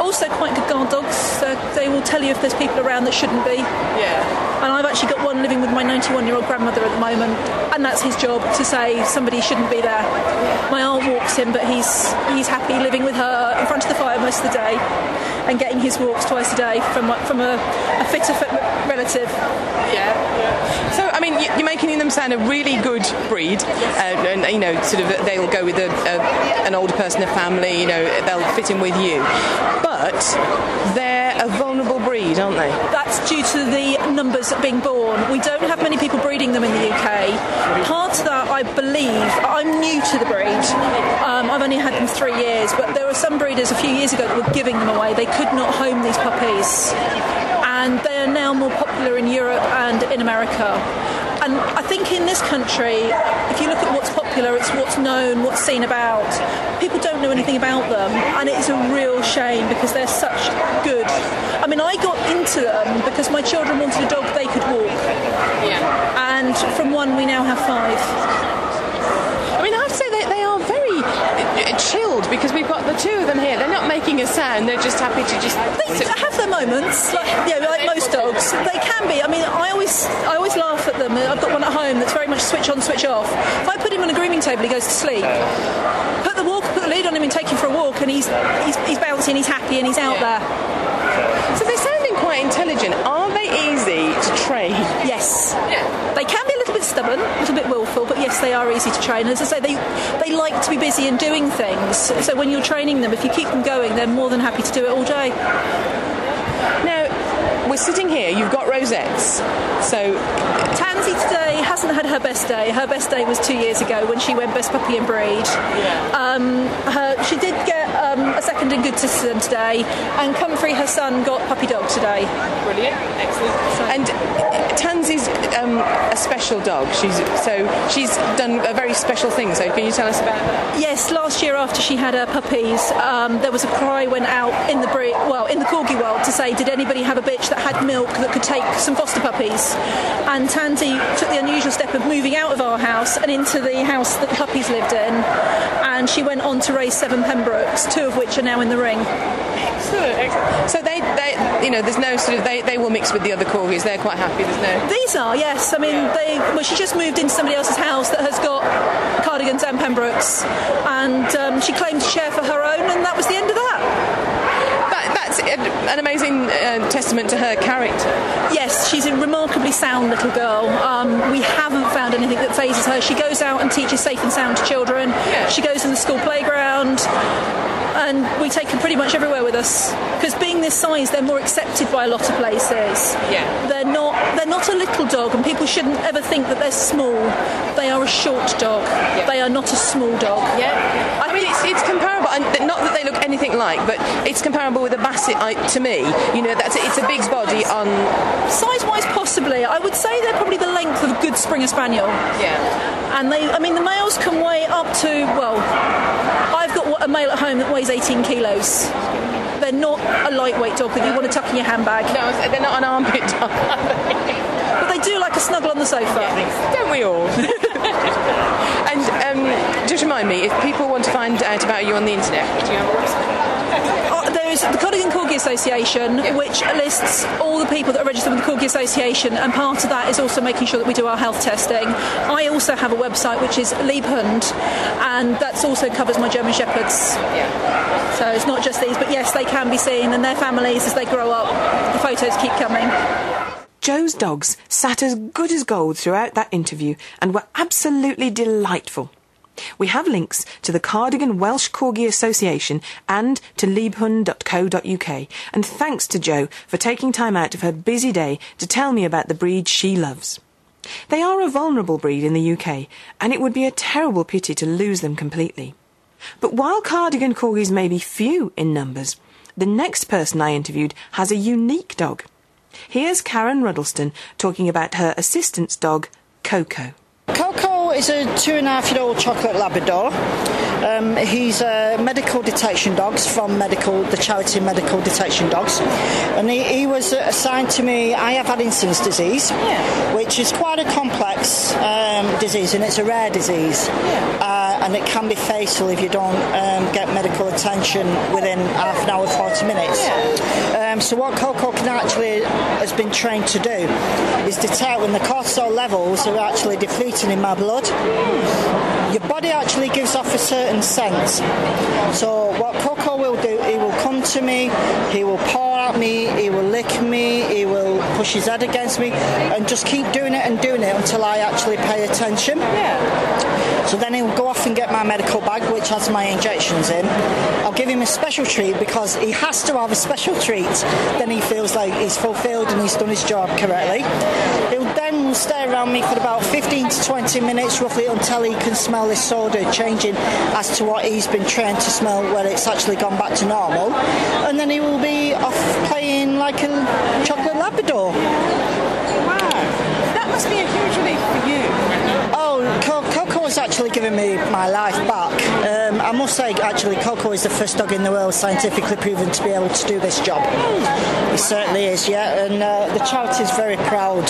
Also, 0.00 0.28
quite 0.40 0.54
good 0.54 0.68
guard 0.68 0.90
dogs. 0.90 1.42
Uh, 1.42 1.54
they 1.74 1.88
will 1.88 2.02
tell 2.02 2.22
you 2.22 2.30
if 2.30 2.40
there's 2.40 2.54
people 2.54 2.80
around 2.80 3.04
that 3.04 3.14
shouldn't 3.14 3.44
be. 3.44 3.56
Yeah. 3.56 4.64
And 4.64 4.72
I've 4.72 4.84
actually 4.84 5.12
got 5.12 5.24
one 5.24 5.42
living 5.42 5.60
with 5.60 5.70
my 5.70 5.82
91 5.82 6.26
year 6.26 6.36
old 6.36 6.46
grandmother 6.46 6.82
at 6.82 6.92
the 6.92 7.00
moment, 7.00 7.32
and 7.74 7.84
that's 7.84 8.02
his 8.02 8.16
job 8.16 8.42
to 8.56 8.64
say 8.64 9.04
somebody 9.04 9.40
shouldn't 9.40 9.70
be 9.70 9.80
there. 9.80 10.02
My 10.70 10.82
aunt 10.82 11.06
walks 11.06 11.36
him, 11.36 11.52
but 11.52 11.62
he's 11.66 12.12
he's 12.34 12.48
happy 12.48 12.74
living 12.74 13.04
with 13.04 13.14
her 13.14 13.56
in 13.60 13.66
front 13.66 13.84
of 13.84 13.88
the 13.88 13.94
fire 13.94 14.18
most 14.18 14.44
of 14.44 14.50
the 14.50 14.56
day 14.58 14.74
and 15.48 15.58
getting 15.58 15.80
his 15.80 15.98
walks 15.98 16.26
twice 16.26 16.52
a 16.52 16.56
day 16.56 16.80
from 16.92 17.08
from 17.24 17.40
a, 17.40 17.54
a 18.00 18.04
fitter 18.12 18.34
relative. 18.86 19.28
Yeah. 19.92 20.12
So, 20.87 20.87
I 21.18 21.20
mean, 21.20 21.34
you're 21.34 21.66
making 21.66 21.98
them 21.98 22.10
sound 22.10 22.32
a 22.32 22.38
really 22.38 22.80
good 22.80 23.02
breed, 23.28 23.60
uh, 23.60 24.22
and 24.22 24.46
you 24.52 24.60
know, 24.60 24.80
sort 24.82 25.02
of, 25.02 25.08
they'll 25.26 25.50
go 25.50 25.64
with 25.64 25.74
a, 25.76 25.90
a, 25.90 26.22
an 26.62 26.76
older 26.76 26.92
person, 26.92 27.24
a 27.24 27.26
family. 27.26 27.80
You 27.80 27.88
know, 27.88 28.04
they'll 28.24 28.54
fit 28.54 28.70
in 28.70 28.80
with 28.80 28.94
you, 29.02 29.18
but 29.82 30.14
they're 30.94 31.34
a 31.44 31.48
vulnerable 31.58 31.98
breed, 31.98 32.38
aren't 32.38 32.56
they? 32.56 32.70
That's 32.94 33.18
due 33.28 33.42
to 33.42 33.64
the 33.64 33.98
numbers 34.12 34.52
being 34.62 34.78
born. 34.78 35.18
We 35.32 35.40
don't 35.40 35.64
have 35.64 35.82
many 35.82 35.98
people 35.98 36.20
breeding 36.20 36.52
them 36.52 36.62
in 36.62 36.70
the 36.70 36.94
UK. 36.94 37.34
Part 37.84 38.16
of 38.16 38.24
that, 38.24 38.46
I 38.48 38.62
believe, 38.62 39.26
I'm 39.42 39.80
new 39.80 40.00
to 40.00 40.18
the 40.22 40.26
breed. 40.26 40.64
Um, 41.26 41.50
I've 41.50 41.62
only 41.62 41.78
had 41.78 41.94
them 41.94 42.06
three 42.06 42.38
years, 42.38 42.72
but 42.74 42.94
there 42.94 43.06
were 43.06 43.14
some 43.14 43.38
breeders 43.38 43.72
a 43.72 43.74
few 43.74 43.90
years 43.90 44.12
ago 44.12 44.28
that 44.28 44.36
were 44.36 44.54
giving 44.54 44.78
them 44.78 44.88
away. 44.88 45.14
They 45.14 45.26
could 45.26 45.50
not 45.50 45.74
home 45.74 46.04
these 46.04 46.18
puppies 46.18 46.94
and 47.78 48.00
they 48.00 48.18
are 48.18 48.26
now 48.26 48.52
more 48.52 48.70
popular 48.70 49.16
in 49.16 49.28
Europe 49.28 49.62
and 49.86 50.02
in 50.12 50.20
America. 50.20 50.74
And 51.44 51.54
I 51.78 51.82
think 51.82 52.10
in 52.10 52.26
this 52.26 52.42
country, 52.42 53.06
if 53.54 53.60
you 53.60 53.68
look 53.68 53.78
at 53.78 53.94
what's 53.94 54.10
popular, 54.10 54.56
it's 54.56 54.68
what's 54.74 54.98
known, 54.98 55.44
what's 55.44 55.62
seen 55.62 55.84
about. 55.84 56.26
People 56.80 56.98
don't 56.98 57.22
know 57.22 57.30
anything 57.30 57.56
about 57.56 57.88
them, 57.88 58.10
and 58.10 58.48
it's 58.48 58.68
a 58.68 58.76
real 58.92 59.22
shame 59.22 59.68
because 59.68 59.92
they're 59.92 60.10
such 60.10 60.42
good. 60.82 61.06
I 61.62 61.66
mean, 61.68 61.80
I 61.80 61.94
got 62.02 62.18
into 62.34 62.62
them 62.62 62.98
because 63.08 63.30
my 63.30 63.42
children 63.42 63.78
wanted 63.78 64.02
a 64.02 64.08
dog 64.10 64.26
they 64.34 64.50
could 64.50 64.66
walk. 64.74 64.98
Yeah. 65.62 65.78
And 66.34 66.56
from 66.74 66.90
one, 66.90 67.14
we 67.16 67.26
now 67.26 67.44
have 67.44 67.60
five. 67.62 67.98
I 69.54 69.62
mean, 69.62 69.72
I 69.72 69.78
have 69.86 69.88
to 69.88 69.94
say 69.94 70.10
they, 70.10 70.26
they 70.26 70.42
are 70.42 70.58
very 70.66 70.98
uh, 70.98 71.47
chilled 71.78 72.28
because 72.30 72.52
we've 72.52 72.68
got 72.68 72.84
the 72.86 72.96
two 72.98 73.14
of 73.18 73.26
them 73.26 73.38
here. 73.38 73.58
They're 73.58 73.68
not 73.70 73.88
making 73.88 74.20
a 74.20 74.26
sound. 74.26 74.68
They're 74.68 74.80
just 74.80 74.98
happy 74.98 75.22
to 75.22 75.36
just. 75.40 75.56
They 75.98 76.06
have 76.06 76.36
their 76.36 76.48
moments, 76.48 77.12
like 77.14 77.26
you 77.48 77.58
know, 77.58 77.66
like 77.66 77.86
most 77.86 78.12
dogs. 78.12 78.52
They 78.52 78.78
can 78.78 79.08
be. 79.08 79.22
I 79.22 79.28
mean, 79.28 79.42
I 79.44 79.70
always, 79.70 80.06
I 80.28 80.36
always 80.36 80.56
laugh 80.56 80.86
at 80.88 80.98
them. 80.98 81.12
I've 81.12 81.40
got 81.40 81.52
one 81.52 81.64
at 81.64 81.72
home 81.72 81.98
that's 81.98 82.12
very 82.12 82.26
much 82.26 82.40
switch 82.40 82.68
on, 82.68 82.80
switch 82.80 83.04
off. 83.04 83.30
If 83.62 83.68
I 83.68 83.76
put 83.76 83.92
him 83.92 84.02
on 84.02 84.10
a 84.10 84.14
grooming 84.14 84.40
table, 84.40 84.62
he 84.62 84.68
goes 84.68 84.84
to 84.84 84.90
sleep. 84.90 85.24
Put 86.24 86.36
the 86.36 86.44
walk, 86.44 86.64
put 86.74 86.82
the 86.82 86.88
lead 86.88 87.06
on 87.06 87.14
him, 87.14 87.22
and 87.22 87.32
take 87.32 87.48
him 87.48 87.56
for 87.56 87.66
a 87.66 87.74
walk, 87.74 88.00
and 88.00 88.10
he's 88.10 88.26
he's, 88.64 88.76
he's 88.86 88.98
bouncing, 88.98 89.36
he's 89.36 89.46
happy, 89.46 89.78
and 89.78 89.86
he's 89.86 89.98
out 89.98 90.18
there. 90.20 90.40
So 91.58 91.64
they're 91.64 91.76
sounding 91.78 92.14
quite 92.16 92.44
intelligent. 92.44 92.94
Are 93.06 93.30
they 93.32 93.48
easy 93.72 94.12
to 94.14 94.36
train? 94.44 94.72
Yes. 95.08 95.52
Yeah. 95.54 96.14
They 96.14 96.24
can 96.24 96.46
be 96.46 96.54
a 96.54 96.58
little 96.58 96.74
bit 96.74 96.84
stubborn, 96.84 97.18
a 97.18 97.40
little 97.40 97.54
bit 97.54 97.68
willful, 97.68 98.06
but 98.06 98.18
yes, 98.38 98.40
they 98.40 98.54
are 98.54 98.70
easy 98.72 98.90
to 98.90 99.00
train. 99.00 99.26
As 99.26 99.40
I 99.40 99.44
say, 99.44 99.60
they 99.60 99.74
they 100.24 100.34
like 100.34 100.60
to 100.62 100.70
be 100.70 100.76
busy 100.76 101.08
and 101.08 101.18
doing 101.18 101.50
things. 101.50 101.96
So 101.96 102.36
when 102.36 102.50
you're 102.50 102.62
training 102.62 103.00
them, 103.00 103.12
if 103.12 103.24
you 103.24 103.30
keep 103.30 103.48
them 103.48 103.62
going, 103.62 103.94
they're 103.96 104.06
more 104.06 104.30
than 104.30 104.40
happy 104.40 104.62
to 104.62 104.72
do 104.72 104.84
it 104.84 104.90
all 104.90 105.04
day. 105.04 105.30
Now, 106.84 107.68
we're 107.68 107.76
sitting 107.76 108.08
here, 108.08 108.30
you've 108.30 108.52
got 108.52 108.68
rosettes. 108.68 109.38
So, 109.88 110.14
Tansy 110.76 111.12
today 111.28 111.62
hasn't 111.62 111.94
had 111.94 112.06
her 112.06 112.18
best 112.18 112.48
day. 112.48 112.70
Her 112.70 112.86
best 112.86 113.10
day 113.10 113.24
was 113.24 113.38
two 113.46 113.56
years 113.56 113.80
ago 113.80 114.06
when 114.08 114.18
she 114.18 114.34
went 114.34 114.54
best 114.54 114.70
puppy 114.70 114.96
and 114.96 115.06
breed. 115.06 115.46
Um, 116.14 116.66
her, 116.90 117.22
she 117.24 117.36
did 117.36 117.54
get 117.66 117.88
um, 118.02 118.34
a 118.34 118.42
second 118.42 118.72
in 118.72 118.82
good 118.82 118.98
citizen 118.98 119.40
today, 119.40 119.84
and 120.18 120.34
Comfrey, 120.36 120.72
her 120.74 120.86
son, 120.86 121.24
got 121.24 121.46
puppy 121.48 121.66
dog 121.66 121.88
today. 121.90 122.24
brilliant, 122.64 122.96
excellent. 123.20 123.56
And 123.94 124.06
uh, 124.98 125.02
Tansy's 125.02 125.28
um, 125.56 125.78
a 125.78 126.16
special 126.16 126.60
dog. 126.60 126.92
She's 126.94 127.16
so 127.42 127.88
she's 127.90 128.14
done 128.36 128.60
a 128.66 128.74
very 128.74 128.94
special 128.94 129.30
thing. 129.30 129.54
So, 129.54 129.70
can 129.72 129.84
you 129.84 129.92
tell 129.92 130.08
us 130.08 130.20
about 130.20 130.38
that? 130.38 130.80
Yes, 130.80 131.10
last 131.10 131.42
year 131.42 131.54
after 131.54 131.80
she 131.80 131.96
had 131.96 132.14
her 132.14 132.26
puppies, 132.26 132.90
um, 132.92 133.40
there 133.40 133.52
was 133.52 133.64
a 133.64 133.68
cry 133.68 134.06
went 134.06 134.26
out 134.26 134.70
in 134.70 134.80
the 134.80 134.86
breed, 134.88 135.12
well, 135.28 135.46
in 135.46 135.58
the 135.58 135.64
corgi 135.64 136.00
world 136.00 136.24
to 136.24 136.32
say, 136.32 136.54
did 136.54 136.68
anybody 136.68 137.02
have 137.02 137.18
a 137.18 137.22
bitch 137.22 137.48
that 137.50 137.58
had 137.58 137.84
milk 137.84 138.08
that 138.08 138.32
could 138.32 138.42
take 138.42 138.64
some 138.74 138.94
foster 138.94 139.20
puppies? 139.20 139.74
And 140.28 140.48
Tansy 140.48 140.98
took 141.18 141.28
the 141.28 141.38
unusual 141.38 141.72
step 141.72 141.94
of 141.94 142.06
moving 142.06 142.36
out 142.36 142.52
of 142.52 142.60
our 142.60 142.78
house 142.78 143.16
and 143.16 143.30
into 143.30 143.60
the 143.60 143.84
house 143.84 144.16
that 144.16 144.28
the 144.28 144.36
puppies 144.36 144.68
lived 144.70 144.92
in, 144.92 145.14
and 145.84 146.08
she 146.08 146.22
went 146.22 146.42
on 146.42 146.60
to 146.60 146.72
raise 146.72 146.94
seven 146.94 147.22
Pembrokes, 147.22 147.92
two 147.92 148.06
of 148.06 148.16
which 148.16 148.38
are 148.38 148.42
now 148.42 148.60
in 148.60 148.68
the 148.68 148.76
ring. 148.76 148.98
Excellent, 148.98 150.18
excellent. 150.18 150.70
So 150.70 150.82
they, 150.82 151.00
they, 151.00 151.64
you 151.64 151.70
know, 151.70 151.82
there's 151.82 151.98
no 151.98 152.16
sort 152.16 152.38
of 152.38 152.44
they, 152.44 152.62
they 152.62 152.78
will 152.78 152.90
mix 152.90 153.12
with 153.12 153.22
the 153.22 153.32
other 153.32 153.44
corgis. 153.44 153.84
They're 153.84 153.98
quite 153.98 154.18
happy. 154.18 154.44
There's 154.44 154.62
no. 154.62 154.87
These 154.88 155.16
are, 155.16 155.36
yes. 155.36 155.74
I 155.74 155.78
mean, 155.78 155.94
they. 156.14 156.38
Well, 156.54 156.62
she 156.62 156.76
just 156.76 156.96
moved 156.96 157.18
into 157.18 157.30
somebody 157.30 157.56
else's 157.56 157.76
house 157.76 158.10
that 158.10 158.20
has 158.20 158.38
got 158.38 158.62
cardigans 159.24 159.62
and 159.62 159.78
Pembrokes, 159.78 160.44
and 160.86 161.26
um, 161.36 161.60
she 161.60 161.72
claimed 161.72 162.00
to 162.00 162.08
share 162.08 162.30
for 162.30 162.42
her 162.42 162.62
own, 162.62 162.80
and 162.90 163.04
that 163.04 163.16
was 163.16 163.26
the 163.26 163.36
end 163.36 163.48
of 163.48 163.56
that. 163.56 163.80
That, 164.90 165.12
that's 165.14 165.38
an 165.40 165.98
amazing 165.98 166.44
uh, 166.44 166.88
testament 166.90 167.30
to 167.30 167.36
her 167.36 167.56
character. 167.56 168.08
Yes, 168.52 168.90
she's 168.90 169.06
a 169.06 169.14
remarkably 169.16 169.72
sound 169.72 170.10
little 170.10 170.30
girl. 170.32 170.68
Um, 170.68 171.30
we 171.30 171.42
haven't 171.42 171.88
found 171.92 172.14
anything 172.14 172.36
that 172.36 172.54
fazes 172.56 172.86
her. 172.86 173.00
She 173.00 173.14
goes 173.14 173.42
out 173.42 173.60
and 173.60 173.70
teaches 173.70 174.00
safe 174.00 174.22
and 174.22 174.32
sound 174.32 174.56
to 174.56 174.64
children. 174.64 175.10
Yeah. 175.10 175.48
She 175.48 175.62
goes 175.62 175.84
in 175.84 175.90
the 175.90 175.96
school 175.96 176.18
playground. 176.20 176.98
And 177.98 178.24
we 178.40 178.48
take 178.48 178.68
them 178.68 178.78
pretty 178.78 178.96
much 178.96 179.14
everywhere 179.14 179.42
with 179.42 179.54
us 179.54 179.92
because 180.16 180.34
being 180.36 180.60
this 180.60 180.74
size, 180.74 181.10
they're 181.10 181.22
more 181.22 181.40
accepted 181.40 181.90
by 181.90 182.04
a 182.04 182.08
lot 182.08 182.22
of 182.28 182.34
places. 182.36 183.14
Yeah. 183.30 183.44
they're 183.68 183.84
not 183.84 184.14
they're 184.36 184.46
not 184.46 184.68
a 184.68 184.74
little 184.74 185.06
dog, 185.06 185.34
and 185.34 185.44
people 185.44 185.66
shouldn't 185.66 185.98
ever 186.00 186.20
think 186.20 186.46
that 186.46 186.58
they're 186.58 186.70
small. 186.72 187.14
They 187.76 187.90
are 187.90 188.02
a 188.02 188.08
short 188.08 188.58
dog. 188.58 188.84
They 189.26 189.40
are 189.40 189.48
not 189.48 189.72
a 189.72 189.76
small 189.76 190.10
dog. 190.18 190.42
Yeah, 190.58 191.22
I 191.22 191.32
mean 191.34 191.44
it's, 191.50 191.62
it's 191.64 191.82
comparable, 191.82 192.28
and 192.30 192.44
not 192.66 192.78
that 192.80 192.94
they 192.94 193.04
look 193.08 193.22
anything 193.24 193.56
like, 193.56 193.78
but 193.86 193.96
it's 194.26 194.42
comparable 194.42 194.82
with 194.82 194.92
a 194.92 194.98
basset 194.98 195.36
I, 195.36 195.54
to 195.74 195.80
me. 195.80 195.98
You 196.34 196.42
know, 196.42 196.54
that's 196.54 196.76
it's 196.76 196.98
a 196.98 197.06
big 197.06 197.20
body 197.30 197.64
on. 197.66 197.86
Size 198.50 198.84
wise, 198.86 199.04
possibly, 199.06 199.64
I 199.64 199.78
would 199.78 199.94
say 199.94 200.20
they're 200.22 200.38
probably 200.38 200.56
the 200.56 200.66
length 200.72 201.02
of 201.04 201.10
a 201.16 201.20
good 201.20 201.36
Springer 201.36 201.66
Spaniel. 201.66 202.06
Yeah, 202.40 203.18
And 203.18 203.30
they, 203.30 203.48
I 203.50 203.58
mean, 203.58 203.74
the 203.74 203.82
males 203.82 204.16
can 204.18 204.42
weigh 204.42 204.64
up 204.66 204.86
to, 205.02 205.08
well, 205.36 205.56
I've 206.68 206.74
got 206.74 207.02
a 207.02 207.08
male 207.08 207.30
at 207.30 207.38
home 207.38 207.58
that 207.58 207.72
weighs 207.72 207.88
18 207.88 208.22
kilos. 208.24 208.84
They're 209.60 209.72
not 209.72 210.00
a 210.30 210.36
lightweight 210.36 210.76
dog 210.76 210.92
that 210.92 211.06
you 211.06 211.14
want 211.16 211.24
to 211.24 211.32
tuck 211.32 211.48
in 211.48 211.56
your 211.56 211.64
handbag, 211.64 212.04
no, 212.12 212.28
they're 212.50 212.60
not 212.60 212.76
an 212.76 212.84
armpit 212.84 213.24
dog, 213.40 213.48
but 213.48 214.88
they 214.92 214.98
do 215.00 215.18
like 215.18 215.34
a 215.34 215.40
snuggle 215.40 215.70
on 215.70 215.78
the 215.78 215.86
sofa. 215.86 216.28
don't 216.76 216.90
we 216.90 217.04
all? 217.04 217.26
and 218.92 219.00
um, 219.24 219.88
just 219.88 220.02
remind 220.02 220.28
me, 220.28 220.44
if 220.44 220.52
people 220.62 220.88
want 220.88 221.04
to 221.04 221.10
find 221.10 221.42
out 221.42 221.64
about 221.64 221.86
you 221.86 221.94
on 221.94 222.04
the 222.04 222.12
internet, 222.12 222.44
do 222.66 222.72
you 222.72 222.78
have 222.78 222.88
a 222.88 222.98
website? 222.98 223.57
Oh, 224.10 224.30
there's 224.32 224.60
the 224.60 224.78
Cardigan 224.78 225.10
Corgi 225.10 225.36
Association, 225.36 226.36
which 226.36 226.60
lists 226.62 227.24
all 227.40 227.58
the 227.58 227.66
people 227.66 227.92
that 227.92 228.02
are 228.02 228.04
registered 228.04 228.32
with 228.32 228.44
the 228.44 228.50
Corgi 228.50 228.64
Association, 228.64 229.34
and 229.34 229.52
part 229.52 229.84
of 229.84 229.90
that 229.90 230.08
is 230.08 230.18
also 230.18 230.40
making 230.40 230.66
sure 230.66 230.78
that 230.78 230.88
we 230.88 230.94
do 230.94 231.06
our 231.06 231.16
health 231.16 231.40
testing. 231.40 231.86
I 231.86 232.48
also 232.48 232.74
have 232.74 232.92
a 232.92 232.96
website 232.96 233.40
which 233.40 233.58
is 233.58 233.72
Liebhund, 233.74 234.52
and 235.00 235.36
that 235.36 235.64
also 235.64 235.88
covers 235.88 236.18
my 236.18 236.28
German 236.28 236.52
Shepherds. 236.52 237.14
Yeah. 237.16 238.14
So 238.14 238.30
it's 238.30 238.46
not 238.46 238.62
just 238.64 238.80
these, 238.80 238.96
but 238.96 239.10
yes, 239.10 239.32
they 239.32 239.44
can 239.44 239.70
be 239.70 239.78
seen, 239.78 240.12
and 240.12 240.24
their 240.24 240.36
families 240.36 240.84
as 240.86 240.94
they 240.94 241.04
grow 241.04 241.30
up. 241.30 241.48
The 241.92 242.00
photos 242.00 242.36
keep 242.38 242.52
coming. 242.52 242.88
Jo's 243.80 244.14
dogs 244.14 244.56
sat 244.68 245.02
as 245.02 245.14
good 245.14 245.52
as 245.52 245.64
gold 245.64 245.96
throughout 245.96 246.34
that 246.34 246.48
interview 246.50 246.96
and 247.22 247.32
were 247.32 247.46
absolutely 247.54 248.30
delightful. 248.30 249.10
We 249.78 249.88
have 249.88 250.06
links 250.06 250.44
to 250.62 250.72
the 250.72 250.80
Cardigan 250.80 251.38
Welsh 251.38 251.70
Corgi 251.70 252.06
Association 252.06 252.80
and 253.08 253.40
to 253.56 253.66
liebhund.co.uk. 253.66 255.28
And 255.52 255.66
thanks 255.66 256.06
to 256.08 256.18
Jo 256.18 256.48
for 256.66 256.76
taking 256.76 257.12
time 257.12 257.36
out 257.36 257.54
of 257.54 257.62
her 257.62 257.72
busy 257.72 258.12
day 258.12 258.38
to 258.58 258.66
tell 258.66 258.92
me 258.92 259.04
about 259.04 259.28
the 259.28 259.34
breed 259.34 259.68
she 259.68 259.96
loves. 259.96 260.40
They 261.08 261.22
are 261.22 261.42
a 261.42 261.50
vulnerable 261.50 261.98
breed 261.98 262.24
in 262.24 262.32
the 262.32 262.52
UK, 262.52 262.86
and 263.20 263.32
it 263.32 263.40
would 263.40 263.52
be 263.52 263.66
a 263.66 263.70
terrible 263.70 264.24
pity 264.24 264.54
to 264.54 264.66
lose 264.66 265.00
them 265.00 265.16
completely. 265.16 265.74
But 266.40 266.54
while 266.54 266.80
cardigan 266.80 267.34
corgis 267.34 267.70
may 267.70 267.88
be 267.88 267.98
few 267.98 268.52
in 268.56 268.72
numbers, 268.72 269.16
the 269.56 269.66
next 269.66 270.04
person 270.04 270.40
I 270.40 270.54
interviewed 270.54 270.94
has 271.12 271.30
a 271.30 271.36
unique 271.36 271.96
dog. 271.96 272.24
Here's 272.88 273.20
Karen 273.20 273.62
Ruddleston 273.62 274.12
talking 274.36 274.68
about 274.68 274.94
her 274.94 275.14
assistant's 275.16 275.76
dog, 275.76 276.08
Coco. 276.42 276.94
Is 277.98 278.10
a 278.10 278.24
two 278.38 278.52
and 278.52 278.68
a 278.68 278.70
half 278.70 278.92
year 278.92 279.00
old 279.00 279.18
chocolate 279.18 279.56
Labrador. 279.56 280.12
Um, 280.86 281.16
he's 281.16 281.60
a 281.60 281.96
medical 281.98 282.42
detection 282.42 282.94
dogs 282.94 283.26
from 283.26 283.58
medical 283.58 284.04
the 284.04 284.16
charity 284.16 284.60
Medical 284.60 285.00
Detection 285.00 285.50
Dogs, 285.50 285.80
and 286.38 286.48
he, 286.48 286.62
he 286.62 286.86
was 286.86 287.12
assigned 287.12 287.70
to 287.70 287.82
me. 287.82 288.14
I 288.14 288.32
have 288.32 288.46
Addison's 288.46 289.00
disease, 289.00 289.50
Yeah. 289.50 290.14
which 290.14 290.38
is 290.38 290.52
quite 290.52 290.78
a 290.78 290.84
complex 290.92 291.74
um, 291.74 292.38
disease, 292.38 292.74
and 292.74 292.84
it's 292.84 292.98
a 292.98 293.04
rare 293.04 293.30
disease, 293.30 293.88
uh, 293.88 294.78
and 294.82 294.94
it 294.94 295.04
can 295.06 295.28
be 295.28 295.34
fatal 295.34 295.88
if 295.88 296.00
you 296.00 296.08
don't 296.08 296.36
um, 296.54 296.92
get 296.92 297.12
medical 297.12 297.48
attention 297.48 298.06
within 298.32 298.60
half 298.76 299.02
an 299.02 299.10
hour, 299.10 299.26
forty 299.26 299.66
minutes. 299.66 300.06
Um, 300.76 301.00
so 301.00 301.16
what 301.16 301.36
Coco 301.36 301.72
can 301.72 301.88
actually 301.88 302.42
has 302.78 302.92
been 302.92 303.10
trained 303.10 303.48
to 303.48 303.58
do 303.58 303.70
is 304.46 304.56
detect 304.56 305.00
when 305.00 305.12
the 305.12 305.18
cortisol 305.18 305.74
levels 305.74 306.24
are 306.28 306.38
actually 306.38 306.76
depleting 306.76 307.32
in 307.32 307.40
my 307.42 307.56
blood. 307.56 307.87
Your 309.12 309.26
body 309.28 309.48
actually 309.48 309.88
gives 309.88 310.14
off 310.14 310.34
a 310.34 310.38
certain 310.38 310.82
scent. 310.82 311.28
So 312.14 312.52
what 312.60 312.74
Coco 312.82 313.16
will 313.16 313.40
do, 313.40 313.60
he 313.62 313.76
will 313.76 313.92
come 314.02 314.22
to 314.22 314.42
me, 314.42 314.70
he 315.10 315.24
will 315.24 315.38
paw 315.38 315.88
at 315.88 315.98
me, 315.98 316.26
he 316.40 316.50
will 316.50 316.64
lick 316.64 317.00
me, 317.02 317.42
he 317.42 317.64
will 317.64 317.98
push 318.16 318.34
his 318.34 318.46
head 318.46 318.62
against 318.62 319.00
me, 319.00 319.10
and 319.10 319.66
just 319.66 319.86
keep 319.86 320.10
doing 320.12 320.34
it 320.34 320.44
and 320.44 320.60
doing 320.60 320.82
it 320.82 320.94
until 320.94 321.24
I 321.24 321.38
actually 321.38 321.76
pay 321.76 322.04
attention. 322.04 322.58
So 323.88 323.96
then 323.96 324.12
he'll 324.12 324.36
go 324.36 324.46
off 324.48 324.66
and 324.66 324.76
get 324.76 324.92
my 324.92 325.02
medical 325.02 325.40
bag, 325.40 325.62
which 325.72 325.88
has 325.88 326.10
my 326.10 326.24
injections 326.24 326.90
in. 326.90 327.06
I'll 327.64 327.72
give 327.72 327.88
him 327.88 328.02
a 328.02 328.06
special 328.06 328.44
treat 328.44 328.78
because 328.78 329.16
he 329.16 329.30
has 329.30 329.62
to 329.64 329.78
have 329.78 329.90
a 329.90 329.94
special 329.94 330.38
treat. 330.40 330.66
Then 331.18 331.30
he 331.30 331.40
feels 331.40 331.74
like 331.74 331.94
he's 331.94 332.16
fulfilled 332.16 332.68
and 332.68 332.82
he's 332.82 332.96
done 332.96 333.08
his 333.08 333.24
job 333.24 333.48
correctly. 333.58 334.02
He'll 334.68 334.77
then 334.98 335.32
stay 335.32 335.64
around 335.64 335.92
me 335.92 336.02
for 336.02 336.14
about 336.14 336.44
15 336.44 336.88
to 336.88 337.04
20 337.04 337.40
minutes 337.40 337.80
roughly 337.80 338.06
until 338.06 338.42
he 338.42 338.52
can 338.54 338.74
smell 338.74 339.08
his 339.08 339.22
soda 339.22 339.70
changing 339.72 340.14
as 340.58 340.76
to 340.76 340.84
what 340.84 341.04
he's 341.04 341.28
been 341.28 341.46
trained 341.46 341.78
to 341.78 341.90
smell 341.90 342.22
where 342.34 342.44
it's 342.46 342.66
actually 342.66 342.96
gone 342.96 343.16
back 343.16 343.32
to 343.38 343.46
normal. 343.46 343.94
And 344.48 344.58
then 344.58 344.68
he 344.70 344.80
will 344.80 345.00
be 345.00 345.34
off 345.34 345.54
playing 345.86 346.36
like 346.36 346.62
a 346.64 347.24
chocolate 347.24 347.54
Labrador. 347.54 348.10
Wow. 348.10 349.38
That 350.16 350.26
must 350.30 350.48
be 350.48 350.58
a 350.58 350.66
huge 350.66 350.98
Co- 353.48 353.54
has 353.54 353.70
actually 353.70 353.88
given 353.90 354.14
me 354.14 354.36
my 354.50 354.68
life 354.68 354.96
back. 355.08 355.32
Um, 355.66 356.02
I 356.02 356.12
must 356.12 356.36
say, 356.36 356.52
actually, 356.52 356.96
Coco 356.96 357.32
is 357.32 357.44
the 357.44 357.48
first 357.48 357.78
dog 357.78 357.92
in 357.92 358.02
the 358.02 358.10
world 358.10 358.34
scientifically 358.34 358.96
proven 358.96 359.30
to 359.30 359.42
be 359.42 359.50
able 359.50 359.70
to 359.70 359.86
do 359.86 359.98
this 359.98 360.20
job. 360.20 360.42
He 361.30 361.38
certainly 361.38 361.84
is, 361.84 362.06
yeah, 362.08 362.44
and 362.44 362.62
uh, 362.62 362.92
the 362.92 363.02
charity 363.06 363.44
is 363.44 363.50
very 363.52 363.76
proud 363.88 364.24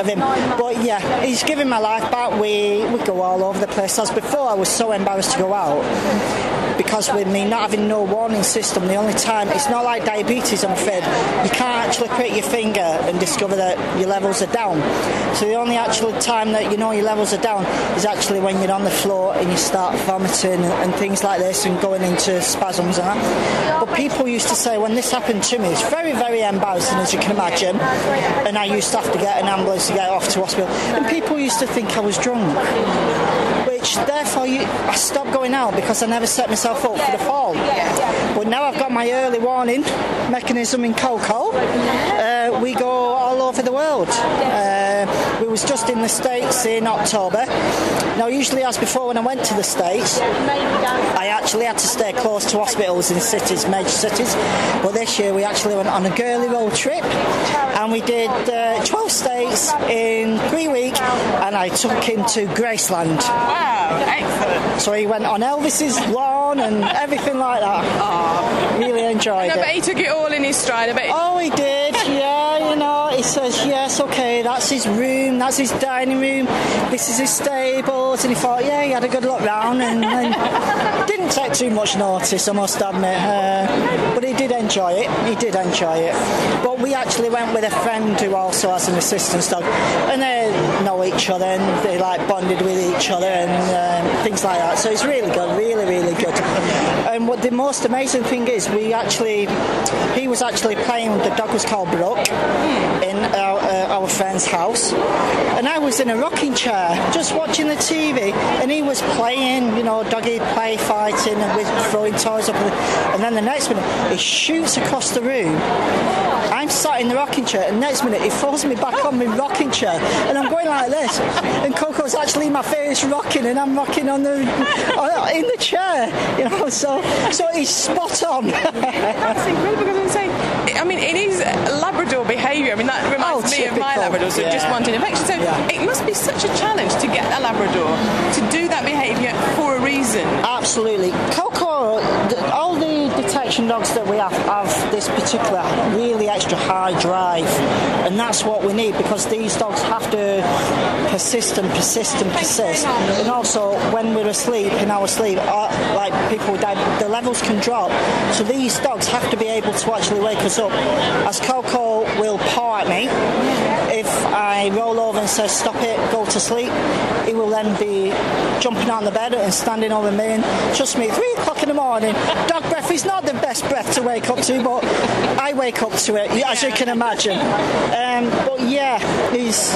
of 0.00 0.06
him. 0.06 0.18
But 0.58 0.82
yeah, 0.82 1.24
he's 1.24 1.44
given 1.44 1.68
my 1.68 1.78
life 1.78 2.10
back. 2.10 2.32
We 2.32 2.84
we 2.86 2.98
go 3.04 3.20
all 3.22 3.44
over 3.44 3.60
the 3.60 3.68
place. 3.68 3.96
As 3.98 4.10
before, 4.10 4.48
I 4.48 4.54
was 4.54 4.68
so 4.68 4.90
embarrassed 4.90 5.32
to 5.32 5.38
go 5.38 5.54
out 5.54 5.84
because 6.76 7.12
with 7.12 7.28
me 7.28 7.48
not 7.48 7.70
having 7.70 7.86
no 7.86 8.02
warning 8.02 8.42
system, 8.42 8.86
the 8.86 8.96
only 8.96 9.14
time 9.14 9.48
it's 9.48 9.68
not 9.70 9.84
like 9.84 10.04
diabetes. 10.04 10.64
I'm 10.64 10.72
afraid 10.72 11.04
you 11.44 11.50
can't 11.50 11.86
actually 11.86 12.08
prick 12.08 12.32
your 12.32 12.42
finger 12.42 12.80
and 12.80 13.20
discover 13.20 13.56
that 13.56 13.76
your 13.98 14.08
levels 14.08 14.42
are 14.42 14.52
down. 14.52 14.80
So 15.36 15.46
the 15.46 15.54
only 15.54 15.76
actual 15.76 16.12
time 16.18 16.52
that 16.52 16.70
you 16.70 16.76
know 16.76 16.90
your 16.90 17.04
levels 17.04 17.32
are 17.32 17.40
down 17.40 17.64
is 17.96 18.04
actually 18.04 18.40
when 18.40 18.60
on 18.70 18.84
the 18.84 18.90
floor 18.90 19.34
and 19.34 19.50
you 19.50 19.56
start 19.56 19.96
vomiting 20.00 20.62
and 20.64 20.94
things 20.94 21.22
like 21.24 21.40
this 21.40 21.66
and 21.66 21.80
going 21.80 22.02
into 22.02 22.40
spasms 22.42 22.98
and 22.98 23.06
that. 23.06 23.84
But 23.84 23.96
people 23.96 24.28
used 24.28 24.48
to 24.48 24.54
say 24.54 24.78
when 24.78 24.94
this 24.94 25.10
happened 25.10 25.42
to 25.44 25.58
me, 25.58 25.68
it's 25.68 25.88
very 25.88 26.12
very 26.12 26.42
embarrassing 26.42 26.98
as 26.98 27.12
you 27.12 27.20
can 27.20 27.32
imagine. 27.32 27.76
And 28.46 28.56
I 28.58 28.64
used 28.64 28.90
to 28.92 28.98
have 28.98 29.12
to 29.12 29.18
get 29.18 29.40
an 29.42 29.48
ambulance 29.48 29.88
to 29.88 29.94
get 29.94 30.10
off 30.10 30.28
to 30.30 30.40
hospital. 30.40 30.68
And 30.68 31.06
people 31.06 31.38
used 31.38 31.58
to 31.60 31.66
think 31.66 31.96
I 31.96 32.00
was 32.00 32.18
drunk 32.18 32.44
which 33.84 33.96
therefore 34.06 34.46
you, 34.46 34.60
I 34.62 34.94
stopped 34.94 35.30
going 35.32 35.52
out 35.52 35.74
because 35.76 36.02
I 36.02 36.06
never 36.06 36.26
set 36.26 36.48
myself 36.48 36.86
up 36.86 36.98
for 36.98 37.12
the 37.12 37.18
fall. 37.18 37.52
But 37.52 38.46
now 38.46 38.62
I've 38.62 38.78
got 38.78 38.90
my 38.90 39.10
early 39.12 39.38
warning 39.38 39.82
mechanism 40.30 40.86
in 40.86 40.94
Coco. 40.94 41.50
Uh, 41.52 42.58
we 42.62 42.72
go 42.72 42.88
all 42.88 43.42
over 43.42 43.60
the 43.60 43.72
world. 43.72 44.08
Uh, 44.08 45.38
we 45.42 45.48
was 45.48 45.64
just 45.64 45.90
in 45.90 46.00
the 46.00 46.08
States 46.08 46.64
in 46.64 46.86
October. 46.86 47.44
Now 48.18 48.28
usually 48.28 48.62
as 48.62 48.78
before 48.78 49.08
when 49.08 49.16
I 49.18 49.20
went 49.20 49.44
to 49.44 49.54
the 49.54 49.62
States, 49.64 50.18
I 50.20 51.26
actually 51.26 51.64
had 51.64 51.78
to 51.78 51.86
stay 51.86 52.12
close 52.12 52.44
to 52.52 52.58
hospitals 52.58 53.10
in 53.10 53.20
cities, 53.20 53.66
major 53.68 53.88
cities. 53.88 54.34
But 54.82 54.92
this 54.92 55.18
year 55.18 55.34
we 55.34 55.44
actually 55.44 55.74
went 55.76 55.88
on 55.88 56.06
a 56.06 56.14
girly 56.16 56.48
road 56.48 56.74
trip 56.74 57.02
and 57.04 57.90
we 57.92 58.00
did 58.02 58.30
uh, 58.30 58.84
12 58.84 59.10
states 59.10 59.72
in 59.90 60.38
three 60.50 60.68
weeks 60.68 61.00
and 61.00 61.54
I 61.56 61.68
took 61.70 62.02
him 62.02 62.24
to 62.26 62.46
Graceland. 62.54 63.18
Wow, 63.18 64.04
excellent. 64.08 64.80
So 64.80 64.92
he 64.92 65.06
went 65.06 65.24
on 65.26 65.40
Elvis's 65.40 65.98
lawn 66.14 66.60
and 66.60 66.84
everything 66.84 67.38
like 67.38 67.60
that. 67.60 68.78
Really 68.78 69.04
enjoyed 69.04 69.50
I 69.50 69.54
bet 69.56 69.68
it. 69.68 69.74
he 69.74 69.80
took 69.80 69.98
it 69.98 70.08
all 70.08 70.32
in 70.32 70.42
his 70.44 70.56
stride. 70.56 70.90
I 70.90 70.92
bet. 70.92 71.10
Oh, 71.12 71.38
he 71.38 71.50
did, 71.50 71.94
yeah, 71.94 72.70
you 72.70 72.76
know. 72.76 73.08
He 73.13 73.13
says, 73.24 73.66
yes, 73.66 74.00
okay, 74.00 74.42
that's 74.42 74.68
his 74.70 74.86
room, 74.86 75.38
that's 75.38 75.56
his 75.56 75.70
dining 75.72 76.20
room, 76.20 76.46
this 76.90 77.08
is 77.08 77.18
his 77.18 77.30
stables. 77.30 78.24
And 78.24 78.34
he 78.34 78.40
thought, 78.40 78.64
yeah, 78.64 78.82
he 78.84 78.90
had 78.90 79.04
a 79.04 79.08
good 79.08 79.24
look 79.24 79.40
round 79.40 79.82
and, 79.82 80.04
and 80.04 81.06
didn't 81.08 81.30
take 81.30 81.52
too 81.52 81.70
much 81.70 81.96
notice, 81.96 82.48
I 82.48 82.52
must 82.52 82.80
admit. 82.80 83.16
Uh, 83.18 84.14
but 84.14 84.24
he 84.24 84.34
did 84.34 84.50
enjoy 84.52 84.92
it, 84.92 85.26
he 85.26 85.34
did 85.34 85.54
enjoy 85.54 85.96
it. 85.96 86.14
But 86.62 86.78
we 86.78 86.94
actually 86.94 87.30
went 87.30 87.54
with 87.54 87.64
a 87.64 87.70
friend 87.82 88.20
who 88.20 88.34
also 88.34 88.70
has 88.70 88.88
an 88.88 88.94
assistance 88.96 89.48
dog, 89.48 89.64
and 89.64 90.20
they 90.20 90.50
know 90.84 91.02
each 91.04 91.30
other 91.30 91.44
and 91.44 91.86
they 91.86 91.98
like 91.98 92.26
bonded 92.28 92.60
with 92.62 92.78
each 92.78 93.10
other 93.10 93.26
and 93.26 93.50
um, 93.50 94.24
things 94.24 94.44
like 94.44 94.58
that. 94.58 94.78
So 94.78 94.90
it's 94.90 95.04
really 95.04 95.32
good, 95.32 95.56
really, 95.56 95.84
really 95.84 96.14
good. 96.14 96.34
And 97.14 97.28
what 97.28 97.42
the 97.42 97.52
most 97.52 97.84
amazing 97.84 98.24
thing 98.24 98.48
is, 98.48 98.68
we 98.68 98.92
actually, 98.92 99.46
he 100.18 100.26
was 100.26 100.42
actually 100.42 100.74
playing. 100.74 101.16
The 101.18 101.32
dog 101.36 101.52
was 101.52 101.64
called 101.64 101.88
Brooke 101.92 102.28
in 103.06 103.16
our, 103.36 103.53
uh, 103.53 103.53
our 103.84 104.08
friend's 104.08 104.46
house, 104.46 104.92
and 104.92 105.68
I 105.68 105.78
was 105.78 106.00
in 106.00 106.10
a 106.10 106.16
rocking 106.16 106.54
chair 106.54 106.94
just 107.12 107.34
watching 107.34 107.68
the 107.68 107.74
TV, 107.74 108.32
and 108.60 108.70
he 108.70 108.82
was 108.82 109.00
playing, 109.16 109.76
you 109.76 109.82
know, 109.82 110.02
doggy 110.04 110.38
play 110.54 110.76
fighting 110.76 111.34
and 111.34 111.56
with 111.56 111.68
throwing 111.90 112.14
toys 112.14 112.48
up, 112.48 112.56
and 112.56 113.22
then 113.22 113.34
the 113.34 113.42
next 113.42 113.68
minute 113.68 113.84
he 114.10 114.16
shoots 114.18 114.76
across 114.76 115.10
the 115.10 115.20
room. 115.20 115.56
I'm 116.52 116.70
sat 116.70 117.00
in 117.00 117.08
the 117.08 117.14
rocking 117.14 117.44
chair, 117.44 117.68
and 117.68 117.80
next 117.80 118.04
minute 118.04 118.22
he 118.22 118.30
throws 118.30 118.64
me 118.64 118.74
back 118.74 119.04
on 119.04 119.18
my 119.18 119.26
rocking 119.36 119.70
chair, 119.70 120.00
and 120.28 120.38
I'm 120.38 120.50
going 120.50 120.66
like 120.66 120.90
this. 120.90 121.20
And 121.20 121.74
Coco's 121.74 122.14
actually 122.14 122.48
my 122.48 122.62
face 122.62 123.04
rocking, 123.04 123.46
and 123.46 123.58
I'm 123.58 123.76
rocking 123.76 124.08
on 124.08 124.22
the 124.22 124.46
on, 124.96 125.36
in 125.36 125.42
the 125.42 125.56
chair, 125.58 126.06
you 126.38 126.48
know. 126.48 126.68
So 126.68 127.02
so 127.30 127.48
he's 127.52 127.70
spot 127.70 128.22
on. 128.22 128.46
That's 128.46 129.46
incredible 129.46 130.03
I 130.84 130.86
mean, 130.86 130.98
it 130.98 131.16
is 131.16 131.40
Labrador 131.80 132.26
behaviour. 132.26 132.72
I 132.72 132.76
mean, 132.76 132.86
that 132.88 133.00
reminds 133.10 133.48
Oh, 133.48 133.58
me 133.58 133.64
of 133.64 133.78
my. 133.78 133.96
Labrador, 133.96 134.30
so 134.30 134.42
just 134.42 134.66
Yeah. 134.66 134.70
wanting 134.70 134.94
affection. 134.94 135.24
So 135.24 135.32
Yeah. 135.32 135.56
it 135.72 135.80
must 135.80 136.04
be 136.04 136.12
such 136.12 136.44
a 136.44 136.48
challenge 136.60 136.92
to 136.96 137.06
get 137.06 137.24
a 137.32 137.40
Labrador 137.40 137.88
to 138.36 138.40
do 138.52 138.68
that 138.68 138.84
behaviour 138.84 139.32
for 139.56 139.76
a 139.76 139.80
reason. 139.80 140.26
Absolutely. 140.44 141.10
Coco, 141.32 142.02
all 142.52 142.74
the 142.74 142.93
detection 143.44 143.68
dogs 143.68 143.92
that 143.92 144.06
we 144.06 144.16
have 144.16 144.32
have 144.32 144.90
this 144.90 145.06
particular 145.06 145.60
really 145.94 146.30
extra 146.30 146.56
high 146.56 146.98
drive, 146.98 147.44
and 148.06 148.18
that's 148.18 148.42
what 148.42 148.64
we 148.64 148.72
need 148.72 148.96
because 148.96 149.26
these 149.26 149.54
dogs 149.58 149.82
have 149.82 150.10
to 150.10 150.40
persist 151.10 151.58
and 151.58 151.68
persist 151.72 152.16
and 152.22 152.32
persist. 152.32 152.86
And 152.86 153.28
also, 153.28 153.74
when 153.92 154.14
we're 154.14 154.28
asleep, 154.28 154.72
in 154.72 154.90
our 154.90 155.06
sleep, 155.06 155.36
uh, 155.38 155.68
like 155.94 156.14
people 156.30 156.56
diabetes, 156.56 157.02
the 157.02 157.08
levels 157.10 157.42
can 157.42 157.60
drop. 157.60 157.90
So 158.32 158.44
these 158.44 158.78
dogs 158.78 159.08
have 159.08 159.30
to 159.30 159.36
be 159.36 159.46
able 159.46 159.74
to 159.74 159.94
actually 159.94 160.20
wake 160.20 160.38
us 160.38 160.58
up. 160.58 160.72
As 161.28 161.38
Coco 161.38 162.04
will 162.18 162.38
paw 162.38 162.78
at 162.78 162.88
me, 162.88 163.08
if 163.92 164.08
I 164.32 164.70
roll 164.70 164.98
over 164.98 165.18
and 165.18 165.28
say 165.28 165.48
stop 165.48 165.76
it, 165.76 165.98
go 166.10 166.24
to 166.24 166.40
sleep, 166.40 166.72
will 167.34 167.50
then 167.50 167.78
be 167.78 168.10
jumping 168.60 168.90
on 168.90 169.04
the 169.04 169.10
bed 169.10 169.34
and 169.34 169.52
standing 169.52 169.92
over 169.92 170.10
me. 170.10 170.24
And 170.24 170.44
trust 170.74 170.98
me, 170.98 171.08
three 171.08 171.32
o'clock 171.32 171.62
in 171.62 171.68
the 171.68 171.74
morning, 171.74 172.14
dog 172.46 172.62
breath 172.70 172.90
is 172.90 173.04
not 173.04 173.24
the 173.24 173.34
best 173.34 173.68
breath 173.68 173.94
to 173.94 174.02
wake 174.02 174.30
up 174.30 174.40
to, 174.40 174.62
but 174.62 174.84
I 175.38 175.52
wake 175.52 175.82
up 175.82 175.92
to 175.92 176.16
it, 176.16 176.30
as 176.30 176.62
you 176.62 176.70
can 176.72 176.88
imagine. 176.88 177.38
Um, 177.38 178.30
but 178.46 178.60
yeah, 178.62 178.98
he's 179.32 179.72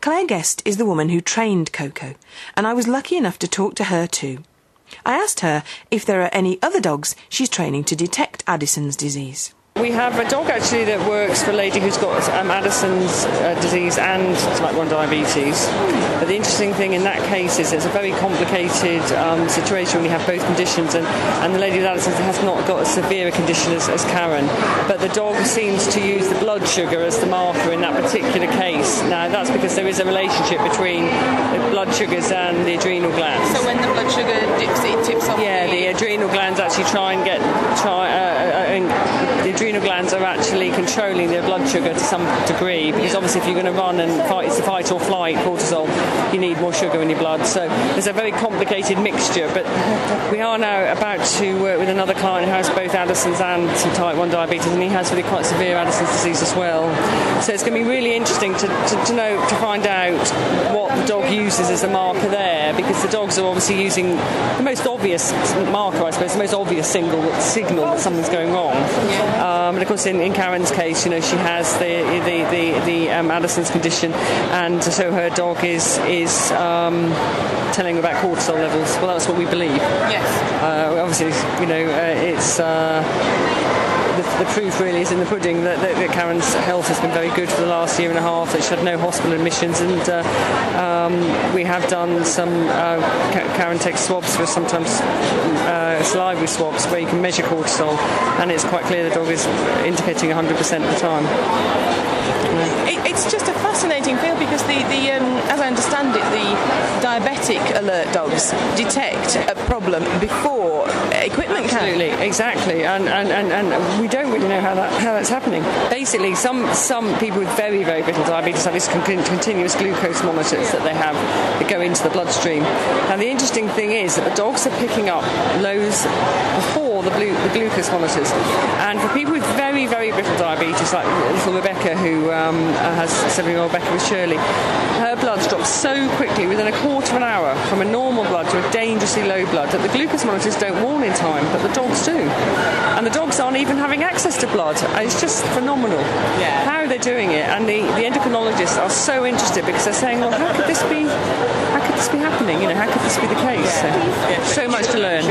Claire 0.00 0.26
Guest 0.26 0.62
is 0.64 0.76
the 0.76 0.84
woman 0.84 1.08
who 1.08 1.20
trained 1.20 1.72
Coco, 1.72 2.14
and 2.56 2.66
I 2.66 2.74
was 2.74 2.88
lucky 2.88 3.16
enough 3.16 3.38
to 3.38 3.48
talk 3.48 3.74
to 3.76 3.84
her 3.84 4.06
too. 4.06 4.42
I 5.06 5.14
asked 5.14 5.40
her 5.40 5.64
if 5.90 6.04
there 6.04 6.22
are 6.22 6.30
any 6.32 6.60
other 6.62 6.80
dogs 6.80 7.16
she's 7.28 7.48
training 7.48 7.84
to 7.84 7.96
detect 7.96 8.44
Addison's 8.46 8.96
disease. 8.96 9.54
We 9.80 9.90
have 9.90 10.20
a 10.20 10.30
dog 10.30 10.50
actually 10.50 10.84
that 10.84 11.02
works 11.08 11.42
for 11.42 11.50
a 11.50 11.54
lady 11.54 11.80
who's 11.80 11.98
got 11.98 12.22
um, 12.38 12.48
Addison's 12.48 13.24
uh, 13.42 13.58
disease 13.60 13.98
and 13.98 14.38
type 14.56 14.76
1 14.76 14.86
diabetes. 14.86 15.66
But 16.22 16.26
the 16.26 16.36
interesting 16.36 16.72
thing 16.72 16.92
in 16.92 17.02
that 17.02 17.18
case 17.26 17.58
is 17.58 17.72
it's 17.72 17.84
a 17.84 17.88
very 17.88 18.12
complicated 18.12 19.02
um, 19.18 19.48
situation 19.48 19.96
when 19.98 20.04
you 20.04 20.16
have 20.16 20.24
both 20.28 20.46
conditions, 20.46 20.94
and, 20.94 21.04
and 21.42 21.52
the 21.52 21.58
lady 21.58 21.78
with 21.78 21.86
Addison's 21.86 22.14
has 22.18 22.40
not 22.44 22.64
got 22.68 22.82
as 22.82 22.94
severe 22.94 23.26
a 23.26 23.32
condition 23.32 23.72
as, 23.72 23.88
as 23.88 24.04
Karen. 24.04 24.46
But 24.86 25.00
the 25.00 25.08
dog 25.08 25.44
seems 25.44 25.88
to 25.88 26.00
use 26.00 26.28
the 26.28 26.38
blood 26.38 26.68
sugar 26.68 27.02
as 27.02 27.18
the 27.18 27.26
marker 27.26 27.72
in 27.72 27.80
that 27.80 28.00
particular 28.00 28.46
case. 28.52 29.02
Now, 29.10 29.26
that's 29.26 29.50
because 29.50 29.74
there 29.74 29.88
is 29.88 29.98
a 29.98 30.06
relationship 30.06 30.62
between 30.62 31.06
the 31.06 31.66
blood 31.72 31.92
sugars 31.92 32.30
and 32.30 32.64
the 32.64 32.78
adrenal 32.78 33.10
glands. 33.10 33.58
So 33.58 33.66
when 33.66 33.78
the 33.78 33.90
blood 33.90 34.08
sugar 34.12 34.38
dips, 34.54 34.84
it 34.84 35.04
tips 35.04 35.28
off. 35.28 35.40
Yeah, 35.40 35.66
the 35.66 35.86
adrenal 35.86 36.28
glands 36.28 36.60
actually 36.60 36.84
try 36.94 37.14
and 37.14 37.24
get 37.24 37.40
try. 37.82 38.08
Uh, 38.08 38.44
uh, 38.54 38.64
and 38.74 39.44
the 39.44 39.50
adrenal 39.64 39.80
glands 39.80 40.12
are 40.12 40.22
actually 40.22 40.70
controlling 40.72 41.30
their 41.30 41.40
blood 41.40 41.66
sugar 41.66 41.94
to 41.94 41.98
some 41.98 42.22
degree 42.46 42.92
because 42.92 43.14
obviously 43.14 43.40
if 43.40 43.46
you're 43.46 43.54
going 43.54 43.64
to 43.64 43.72
run 43.72 43.98
and 43.98 44.12
fight, 44.28 44.48
it's 44.48 44.58
a 44.58 44.62
fight 44.62 44.92
or 44.92 45.00
flight 45.00 45.36
cortisol, 45.36 45.86
you 46.34 46.38
need 46.38 46.58
more 46.58 46.72
sugar 46.74 47.00
in 47.00 47.08
your 47.08 47.18
blood. 47.18 47.46
So 47.46 47.66
there's 47.66 48.06
a 48.06 48.12
very 48.12 48.30
complicated 48.30 48.98
mixture. 48.98 49.48
But 49.54 49.64
we 50.30 50.42
are 50.42 50.58
now 50.58 50.92
about 50.92 51.24
to 51.38 51.62
work 51.62 51.78
with 51.78 51.88
another 51.88 52.12
client 52.12 52.46
who 52.46 52.52
has 52.52 52.68
both 52.68 52.94
Addison's 52.94 53.40
and 53.40 53.74
some 53.78 53.94
type 53.94 54.16
1 54.16 54.28
diabetes, 54.28 54.66
and 54.66 54.82
he 54.82 54.90
has 54.90 55.10
really 55.10 55.22
quite 55.22 55.46
severe 55.46 55.76
Addison's 55.76 56.10
disease 56.10 56.42
as 56.42 56.54
well. 56.54 56.84
So 57.40 57.54
it's 57.54 57.62
going 57.62 57.72
to 57.72 57.82
be 57.82 57.88
really 57.88 58.14
interesting 58.14 58.52
to, 58.52 58.66
to, 58.66 59.04
to 59.06 59.14
know 59.14 59.48
to 59.48 59.54
find 59.56 59.86
out 59.86 60.74
what 60.74 60.94
the 60.94 61.06
dog 61.06 61.32
uses 61.32 61.70
as 61.70 61.84
a 61.84 61.88
marker 61.88 62.28
there 62.28 62.74
because 62.74 63.02
the 63.02 63.08
dogs 63.08 63.38
are 63.38 63.46
obviously 63.46 63.82
using 63.82 64.10
the 64.10 64.62
most 64.62 64.86
obvious 64.86 65.32
marker, 65.70 66.04
I 66.04 66.10
suppose, 66.10 66.34
the 66.34 66.38
most 66.38 66.52
obvious 66.52 66.86
single 66.90 67.32
signal 67.40 67.84
that 67.86 68.00
something's 68.00 68.28
going 68.28 68.52
wrong. 68.52 68.74
Um, 69.40 69.53
and 69.70 69.78
of 69.82 69.88
course, 69.88 70.06
in, 70.06 70.20
in 70.20 70.32
Karen's 70.32 70.70
case, 70.70 71.04
you 71.04 71.10
know, 71.10 71.20
she 71.20 71.36
has 71.36 71.72
the 71.78 72.02
the 72.24 72.44
the, 72.50 72.80
the 72.84 73.10
um, 73.10 73.30
Addison's 73.30 73.70
condition, 73.70 74.12
and 74.52 74.82
so 74.82 75.10
her 75.12 75.30
dog 75.30 75.64
is 75.64 75.98
is 75.98 76.52
um, 76.52 77.10
telling 77.72 77.98
about 77.98 78.22
cortisol 78.22 78.54
levels. 78.54 78.96
Well, 78.98 79.08
that's 79.08 79.28
what 79.28 79.38
we 79.38 79.46
believe. 79.46 79.76
Yes. 79.76 80.62
Uh, 80.62 81.00
obviously, 81.00 81.32
you 81.60 81.66
know, 81.66 81.84
uh, 81.90 82.14
it's. 82.16 83.83
The, 84.16 84.44
the 84.44 84.50
proof 84.50 84.80
really 84.80 85.00
is 85.00 85.10
in 85.10 85.18
the 85.18 85.26
pudding 85.26 85.64
that, 85.64 85.80
that, 85.80 85.96
that 85.96 86.12
Karen's 86.12 86.54
health 86.54 86.86
has 86.86 87.00
been 87.00 87.10
very 87.10 87.30
good 87.34 87.48
for 87.48 87.62
the 87.62 87.66
last 87.66 87.98
year 87.98 88.10
and 88.10 88.18
a 88.18 88.22
half. 88.22 88.52
That 88.52 88.62
she 88.62 88.74
had 88.74 88.84
no 88.84 88.96
hospital 88.96 89.32
admissions, 89.32 89.80
and 89.80 90.08
uh, 90.08 90.22
um, 90.78 91.54
we 91.54 91.64
have 91.64 91.88
done 91.88 92.24
some. 92.24 92.68
Uh, 92.68 93.00
Karen 93.56 93.78
takes 93.78 94.00
swabs 94.00 94.36
for 94.36 94.46
sometimes 94.46 94.88
uh, 95.66 96.00
salivary 96.04 96.46
swabs 96.46 96.86
where 96.86 97.00
you 97.00 97.08
can 97.08 97.20
measure 97.20 97.42
cortisol, 97.42 97.98
and 98.38 98.52
it's 98.52 98.64
quite 98.64 98.84
clear 98.84 99.08
the 99.08 99.14
dog 99.14 99.28
is 99.28 99.44
indicating 99.84 100.30
100% 100.30 100.50
of 100.50 100.94
the 100.94 101.00
time. 101.00 102.13
It, 102.88 102.98
it's 103.10 103.30
just 103.30 103.48
a 103.48 103.54
fascinating 103.54 104.16
field 104.18 104.38
because 104.38 104.62
the, 104.62 104.82
the 104.88 105.12
um, 105.12 105.24
as 105.50 105.60
I 105.60 105.66
understand 105.68 106.14
it, 106.16 106.24
the 106.30 106.48
diabetic 107.04 107.62
alert 107.78 108.12
dogs 108.12 108.50
detect 108.76 109.36
a 109.50 109.54
problem 109.66 110.02
before 110.20 110.88
equipment 111.24 111.64
Absolutely, 111.72 112.10
can. 112.10 112.22
exactly, 112.22 112.84
and, 112.84 113.08
and, 113.08 113.28
and, 113.28 113.52
and 113.52 114.00
we 114.00 114.08
don't 114.08 114.30
really 114.30 114.48
know 114.48 114.60
how 114.60 114.74
that 114.74 114.92
how 115.00 115.12
that's 115.12 115.28
happening. 115.28 115.62
Basically, 115.90 116.34
some 116.34 116.72
some 116.74 117.16
people 117.18 117.38
with 117.40 117.56
very 117.56 117.84
very 117.84 118.02
brittle 118.02 118.24
diabetes 118.24 118.64
have 118.64 118.74
these 118.74 118.88
con- 118.88 119.02
continuous 119.24 119.74
glucose 119.74 120.22
monitors 120.22 120.70
that 120.72 120.82
they 120.84 120.94
have 120.94 121.14
that 121.58 121.68
go 121.68 121.80
into 121.80 122.02
the 122.02 122.10
bloodstream. 122.10 122.62
And 123.10 123.20
the 123.20 123.28
interesting 123.28 123.68
thing 123.70 123.92
is 123.92 124.16
that 124.16 124.28
the 124.28 124.36
dogs 124.36 124.66
are 124.66 124.76
picking 124.78 125.08
up 125.08 125.24
lows 125.60 126.04
before 126.60 127.02
the, 127.02 127.10
blue, 127.10 127.32
the 127.32 127.52
glucose 127.52 127.90
monitors, 127.90 128.30
and 128.86 129.00
for 129.00 129.08
people 129.14 129.32
with 129.32 129.44
very 129.56 129.86
very 129.86 130.10
brittle 130.12 130.36
diabetes, 130.36 130.92
like 130.92 131.06
little 131.34 131.54
Rebecca 131.54 131.96
who 131.96 132.30
um, 132.44 132.56
has 132.98 133.10
seven-year-old 133.32 133.72
Rebecca 133.72 133.92
with 133.92 134.06
Shirley, 134.06 134.36
her 134.36 135.16
blood 135.16 135.40
drops 135.48 135.68
so 135.70 136.08
quickly 136.16 136.46
within 136.46 136.66
a 136.66 136.76
quarter 136.78 137.10
of 137.10 137.16
an 137.16 137.22
hour 137.22 137.54
from 137.66 137.80
a 137.80 137.84
normal 137.84 138.24
blood 138.24 138.48
to 138.50 138.56
a 138.68 138.72
dangerously 138.72 139.24
low 139.24 139.44
blood 139.50 139.70
that 139.70 139.80
the 139.82 139.88
glucose 139.88 140.24
monitors 140.24 140.56
don't 140.56 140.80
warn 140.82 141.02
in 141.02 141.12
time, 141.14 141.44
but 141.52 141.66
the 141.66 141.72
dogs 141.74 142.04
do. 142.06 142.16
And 142.96 143.04
the 143.06 143.10
dogs 143.10 143.40
aren't 143.40 143.56
even 143.56 143.76
having 143.76 144.02
access 144.02 144.38
to 144.40 144.46
blood. 144.48 144.76
It's 145.02 145.20
just 145.20 145.44
phenomenal 145.46 145.98
Yeah. 146.38 146.64
how 146.64 146.86
they're 146.86 146.98
doing 146.98 147.30
it. 147.32 147.46
And 147.48 147.68
the, 147.68 147.80
the 147.98 148.04
endocrinologists 148.04 148.78
are 148.80 148.90
so 148.90 149.26
interested 149.26 149.66
because 149.66 149.84
they're 149.84 149.94
saying, 149.94 150.20
well, 150.20 150.30
how 150.30 150.52
could 150.54 150.66
this 150.66 150.82
be? 150.84 151.02
How 151.74 151.80
could 151.84 151.94
this 151.96 152.08
be 152.08 152.18
happening? 152.18 152.62
You 152.62 152.68
know, 152.68 152.74
how 152.76 152.86
could 152.90 153.02
this 153.02 153.18
be 153.18 153.26
the 153.26 153.34
case? 153.34 153.72
So, 153.80 154.62
so 154.62 154.68
much 154.68 154.86
to 154.92 154.98
learn. 154.98 155.24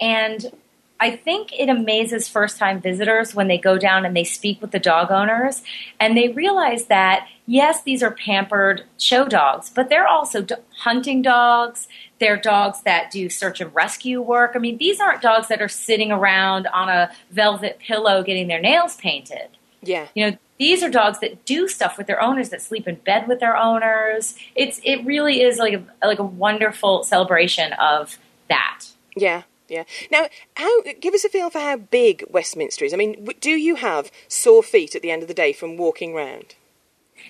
and 0.00 0.52
I 0.98 1.12
think 1.16 1.52
it 1.58 1.70
amazes 1.70 2.28
first-time 2.28 2.80
visitors 2.82 3.34
when 3.34 3.48
they 3.48 3.56
go 3.56 3.78
down 3.78 4.04
and 4.04 4.14
they 4.14 4.24
speak 4.24 4.60
with 4.60 4.72
the 4.72 4.78
dog 4.78 5.10
owners, 5.10 5.62
and 5.98 6.16
they 6.16 6.28
realize 6.28 6.86
that 6.86 7.26
yes, 7.46 7.82
these 7.82 8.02
are 8.02 8.10
pampered 8.10 8.84
show 8.98 9.26
dogs, 9.26 9.70
but 9.70 9.88
they're 9.88 10.06
also 10.06 10.42
do- 10.42 10.56
hunting 10.80 11.22
dogs. 11.22 11.88
They're 12.18 12.36
dogs 12.36 12.82
that 12.82 13.10
do 13.10 13.30
search 13.30 13.60
and 13.60 13.74
rescue 13.74 14.20
work. 14.20 14.52
I 14.54 14.58
mean, 14.58 14.76
these 14.76 15.00
aren't 15.00 15.22
dogs 15.22 15.48
that 15.48 15.62
are 15.62 15.68
sitting 15.68 16.12
around 16.12 16.66
on 16.66 16.88
a 16.88 17.10
velvet 17.30 17.78
pillow 17.78 18.22
getting 18.22 18.46
their 18.48 18.60
nails 18.60 18.96
painted 18.96 19.56
Yeah. 19.82 20.08
you 20.14 20.30
know 20.30 20.36
these 20.60 20.82
are 20.82 20.90
dogs 20.90 21.20
that 21.20 21.46
do 21.46 21.66
stuff 21.66 21.96
with 21.96 22.06
their 22.06 22.20
owners, 22.20 22.50
that 22.50 22.60
sleep 22.60 22.86
in 22.86 22.96
bed 22.96 23.26
with 23.26 23.40
their 23.40 23.56
owners. 23.56 24.36
It's 24.54 24.78
it 24.84 25.04
really 25.06 25.40
is 25.40 25.56
like 25.56 25.72
a 25.72 26.06
like 26.06 26.18
a 26.18 26.24
wonderful 26.24 27.02
celebration 27.02 27.72
of 27.72 28.18
that. 28.50 28.84
Yeah, 29.16 29.44
yeah. 29.68 29.84
Now, 30.12 30.28
how 30.54 30.82
give 31.00 31.14
us 31.14 31.24
a 31.24 31.30
feel 31.30 31.48
for 31.48 31.60
how 31.60 31.78
big 31.78 32.26
Westminster 32.28 32.84
is. 32.84 32.92
I 32.92 32.98
mean, 32.98 33.26
do 33.40 33.52
you 33.52 33.76
have 33.76 34.12
sore 34.28 34.62
feet 34.62 34.94
at 34.94 35.00
the 35.00 35.10
end 35.10 35.22
of 35.22 35.28
the 35.28 35.34
day 35.34 35.54
from 35.54 35.78
walking 35.78 36.14
round? 36.14 36.56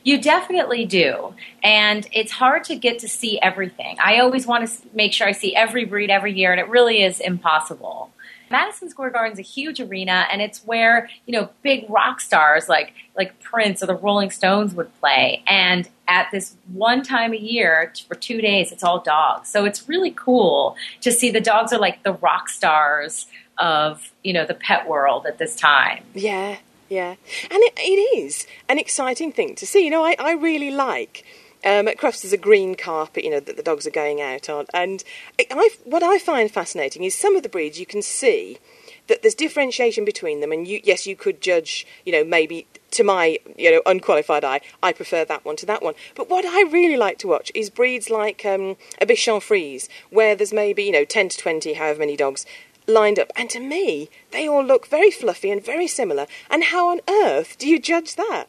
You 0.02 0.20
definitely 0.20 0.84
do. 0.84 1.34
And 1.62 2.08
it's 2.12 2.32
hard 2.32 2.64
to 2.64 2.74
get 2.74 2.98
to 3.00 3.08
see 3.08 3.40
everything. 3.40 3.96
I 4.02 4.18
always 4.18 4.44
want 4.44 4.68
to 4.68 4.74
make 4.92 5.12
sure 5.12 5.28
I 5.28 5.32
see 5.32 5.54
every 5.54 5.84
breed 5.84 6.10
every 6.10 6.32
year, 6.32 6.50
and 6.50 6.60
it 6.60 6.68
really 6.68 7.02
is 7.02 7.20
impossible. 7.20 8.10
Madison 8.50 8.90
Square 8.90 9.10
Garden 9.10 9.32
is 9.32 9.38
a 9.38 9.42
huge 9.42 9.80
arena, 9.80 10.26
and 10.30 10.42
it's 10.42 10.64
where 10.64 11.08
you 11.26 11.32
know 11.32 11.50
big 11.62 11.88
rock 11.88 12.20
stars 12.20 12.68
like 12.68 12.92
like 13.16 13.40
Prince 13.40 13.82
or 13.82 13.86
the 13.86 13.94
Rolling 13.94 14.30
Stones 14.30 14.74
would 14.74 14.90
play. 15.00 15.42
And 15.46 15.88
at 16.08 16.28
this 16.32 16.56
one 16.72 17.02
time 17.02 17.32
a 17.32 17.36
year 17.36 17.92
for 18.08 18.14
two 18.14 18.40
days, 18.40 18.72
it's 18.72 18.82
all 18.82 19.00
dogs. 19.00 19.48
So 19.48 19.64
it's 19.64 19.88
really 19.88 20.10
cool 20.10 20.76
to 21.02 21.12
see 21.12 21.30
the 21.30 21.40
dogs 21.40 21.72
are 21.72 21.78
like 21.78 22.02
the 22.02 22.14
rock 22.14 22.48
stars 22.48 23.26
of 23.58 24.12
you 24.24 24.32
know 24.32 24.44
the 24.44 24.54
pet 24.54 24.88
world 24.88 25.26
at 25.26 25.38
this 25.38 25.54
time. 25.54 26.04
Yeah, 26.14 26.56
yeah, 26.88 27.10
and 27.10 27.62
it, 27.62 27.74
it 27.78 28.18
is 28.18 28.46
an 28.68 28.78
exciting 28.78 29.32
thing 29.32 29.54
to 29.56 29.66
see. 29.66 29.84
You 29.84 29.90
know, 29.90 30.04
I, 30.04 30.16
I 30.18 30.32
really 30.32 30.70
like. 30.70 31.24
Um, 31.64 31.88
at 31.88 31.98
Crufts, 31.98 32.22
there's 32.22 32.32
a 32.32 32.38
green 32.38 32.74
carpet, 32.74 33.24
you 33.24 33.30
know, 33.30 33.40
that 33.40 33.56
the 33.56 33.62
dogs 33.62 33.86
are 33.86 33.90
going 33.90 34.20
out 34.20 34.48
on. 34.48 34.66
And 34.72 35.04
I, 35.38 35.70
what 35.84 36.02
I 36.02 36.18
find 36.18 36.50
fascinating 36.50 37.04
is 37.04 37.14
some 37.14 37.36
of 37.36 37.42
the 37.42 37.48
breeds 37.48 37.78
you 37.78 37.86
can 37.86 38.02
see 38.02 38.58
that 39.08 39.22
there's 39.22 39.34
differentiation 39.34 40.04
between 40.04 40.40
them. 40.40 40.52
And 40.52 40.66
you, 40.66 40.80
yes, 40.84 41.06
you 41.06 41.16
could 41.16 41.40
judge, 41.40 41.86
you 42.06 42.12
know, 42.12 42.24
maybe 42.24 42.66
to 42.92 43.04
my, 43.04 43.38
you 43.58 43.70
know, 43.70 43.82
unqualified 43.84 44.44
eye, 44.44 44.60
I 44.82 44.92
prefer 44.92 45.24
that 45.24 45.44
one 45.44 45.56
to 45.56 45.66
that 45.66 45.82
one. 45.82 45.94
But 46.14 46.30
what 46.30 46.44
I 46.44 46.62
really 46.70 46.96
like 46.96 47.18
to 47.18 47.28
watch 47.28 47.52
is 47.54 47.70
breeds 47.70 48.08
like 48.08 48.44
um, 48.46 48.76
a 49.00 49.06
Bichon 49.06 49.42
Frise, 49.42 49.88
where 50.10 50.34
there's 50.34 50.52
maybe, 50.52 50.84
you 50.84 50.92
know, 50.92 51.04
10 51.04 51.30
to 51.30 51.38
20, 51.38 51.74
however 51.74 52.00
many 52.00 52.16
dogs 52.16 52.46
lined 52.86 53.18
up. 53.18 53.30
And 53.36 53.50
to 53.50 53.60
me, 53.60 54.10
they 54.30 54.48
all 54.48 54.64
look 54.64 54.86
very 54.86 55.10
fluffy 55.10 55.50
and 55.50 55.64
very 55.64 55.86
similar. 55.86 56.26
And 56.48 56.64
how 56.64 56.88
on 56.88 57.00
earth 57.08 57.58
do 57.58 57.68
you 57.68 57.78
judge 57.78 58.16
that? 58.16 58.46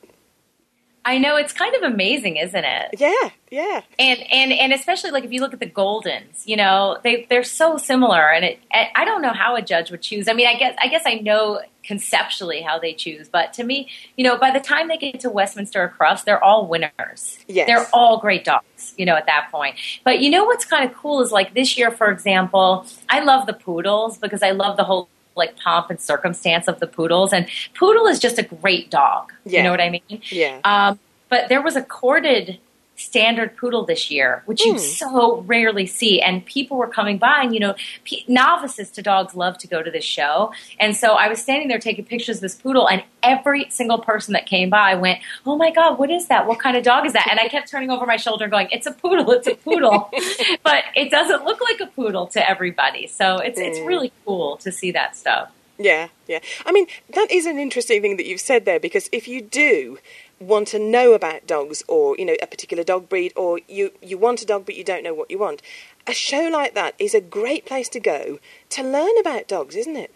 I 1.04 1.18
know 1.18 1.36
it's 1.36 1.54
kind 1.54 1.76
of 1.76 1.82
amazing, 1.82 2.38
isn't 2.38 2.64
it? 2.64 2.95
Yeah, 2.97 3.30
yeah. 3.49 3.82
And 3.97 4.20
and 4.32 4.52
and 4.52 4.72
especially 4.72 5.12
like 5.12 5.24
if 5.24 5.32
you 5.32 5.41
look 5.41 5.54
at 5.54 5.60
the 5.60 5.70
Goldens, 5.70 6.45
you 6.45 6.56
know, 6.56 6.99
they 7.04 7.26
they're 7.30 7.43
so 7.43 7.78
similar, 7.78 8.30
and 8.30 8.45
it 8.45 8.60
I 8.72 9.04
don't 9.04 9.22
know 9.22 9.34
how 9.34 9.56
a 9.56 9.62
judge 9.62 9.89
would 9.89 10.02
choose. 10.02 10.28
I 10.28 10.34
mean, 10.34 10.47
I 10.47 10.56
guess 10.56 10.76
I 10.80 10.88
guess 10.88 11.04
I 11.06 11.16
know 11.16 11.62
conceptually 11.84 12.62
how 12.62 12.78
they 12.78 12.93
choose, 12.93 13.28
but 13.28 13.54
to 13.54 13.64
me, 13.64 13.89
you 14.16 14.24
know, 14.24 14.38
by 14.38 14.52
the 14.52 14.60
time 14.60 14.88
they 14.88 14.97
get 14.97 15.20
to 15.22 15.30
Westminster 15.32 15.91
Crufts, 15.97 16.24
they're 16.24 16.43
all 16.43 16.68
winners. 16.68 17.39
Yes. 17.47 17.66
They're 17.66 17.88
all 17.91 18.20
great 18.20 18.45
dogs, 18.45 18.93
you 18.97 19.06
know, 19.06 19.16
at 19.16 19.26
that 19.26 19.49
point. 19.52 19.78
But 20.04 20.20
you 20.20 20.30
know 20.30 20.45
what's 20.45 20.66
kind 20.66 20.88
of 20.88 20.95
cool 20.95 21.22
is 21.22 21.32
like 21.32 21.56
this 21.56 21.78
year, 21.78 21.89
for 21.89 22.12
example, 22.12 22.86
I 23.10 23.22
love 23.22 23.47
the 23.47 23.54
poodles 23.54 24.20
because 24.20 24.43
I 24.43 24.52
love 24.52 24.78
the 24.78 24.84
whole 24.84 25.10
like 25.36 25.57
pomp 25.57 25.89
and 25.89 25.99
circumstance 25.99 26.67
of 26.67 26.79
the 26.79 26.88
poodles. 26.88 27.34
And 27.34 27.47
poodle 27.73 28.07
is 28.07 28.19
just 28.19 28.38
a 28.38 28.43
great 28.43 28.89
dog. 28.89 29.32
Yeah. 29.45 29.59
You 29.59 29.63
know 29.63 29.71
what 29.71 29.82
I 29.82 29.89
mean? 29.89 30.21
Yeah. 30.29 30.59
Um, 30.63 30.99
but 31.29 31.49
there 31.49 31.61
was 31.61 31.75
a 31.75 31.82
corded 31.82 32.59
standard 33.02 33.58
poodle 33.58 33.86
this 33.86 34.12
year, 34.12 34.43
which 34.45 34.64
you 34.64 34.74
hmm. 34.74 34.78
so 34.78 35.41
rarely 35.41 35.86
see. 35.86 36.22
And 36.22 36.45
people 36.45 36.78
were 36.78 36.88
coming 36.88 37.18
by, 37.18 37.41
and 37.43 37.54
you 37.54 37.60
know, 37.60 37.76
p- 38.04 38.24
novices 38.28 38.89
to 38.91 39.02
dogs 39.02 39.36
love 39.36 39.58
to 39.60 39.68
go 39.68 39.82
to 39.82 39.91
this 39.91 40.06
show. 40.06 40.54
And 40.80 40.95
so 40.95 41.14
I 41.14 41.28
was 41.28 41.41
standing 41.41 41.68
there 41.68 41.80
taking 41.80 42.06
pictures 42.06 42.38
of 42.38 42.41
this 42.41 42.56
poodle, 42.56 42.88
and 42.88 43.04
every 43.24 43.70
single 43.70 43.99
person 43.99 44.34
that 44.34 44.45
came 44.45 44.70
by 44.70 44.95
went, 44.95 45.20
"Oh 45.45 45.56
my 45.56 45.72
god, 45.72 45.99
what 45.99 46.10
is 46.10 46.28
that? 46.28 46.47
What 46.47 46.60
kind 46.60 46.78
of 46.78 46.84
dog 46.84 47.06
is 47.06 47.14
that?" 47.14 47.28
And 47.30 47.39
I 47.39 47.47
kept 47.47 47.70
turning 47.70 47.89
over 47.89 48.06
my 48.06 48.18
shoulder, 48.18 48.47
going, 48.47 48.68
"It's 48.72 48.88
a 48.88 48.91
poodle, 48.91 49.32
it's 49.32 49.47
a 49.47 49.56
poodle," 49.56 50.10
but 50.64 50.84
it 50.95 51.12
doesn't 51.12 51.45
look 51.45 51.62
like 51.62 51.80
a 51.80 51.88
poodle 51.88 52.28
to 52.28 52.49
everybody. 52.49 53.08
So 53.08 53.38
it's 53.38 53.60
it's 53.60 53.80
hmm. 53.80 53.86
really 53.86 54.14
cool 54.26 54.58
to 54.58 54.72
see 54.72 54.91
that 54.91 55.16
stuff. 55.16 55.52
Yeah, 55.84 56.10
yeah. 56.28 56.39
I 56.66 56.72
mean, 56.72 56.88
that 57.14 57.32
is 57.32 57.45
an 57.45 57.58
interesting 57.58 58.02
thing 58.02 58.18
that 58.18 58.26
you've 58.26 58.41
said 58.41 58.66
there 58.66 58.80
because 58.80 59.10
if 59.12 59.28
you 59.28 59.41
do 59.41 59.97
want 60.42 60.68
to 60.70 60.80
know 60.80 61.14
about 61.14 61.48
dogs 61.48 61.84
or, 61.88 62.16
you 62.18 62.26
know, 62.26 62.36
a 62.42 62.48
particular 62.48 62.84
dog 62.84 63.08
breed 63.08 63.32
or 63.36 63.60
you, 63.68 63.92
you 64.02 64.18
want 64.18 64.42
a 64.42 64.46
dog 64.46 64.66
but 64.66 64.76
you 64.76 64.84
don't 64.84 65.04
know 65.04 65.14
what 65.14 65.30
you 65.30 65.38
want, 65.38 65.62
a 66.08 66.14
show 66.14 66.50
like 66.52 66.74
that 66.74 66.96
is 66.98 67.14
a 67.14 67.22
great 67.22 67.66
place 67.66 67.88
to 67.89 68.00
go 68.00 68.39
to 68.70 68.84
learn 68.84 69.18
about 69.20 69.48
dogs, 69.48 69.76
isn't 69.76 69.96
it? 69.96 70.14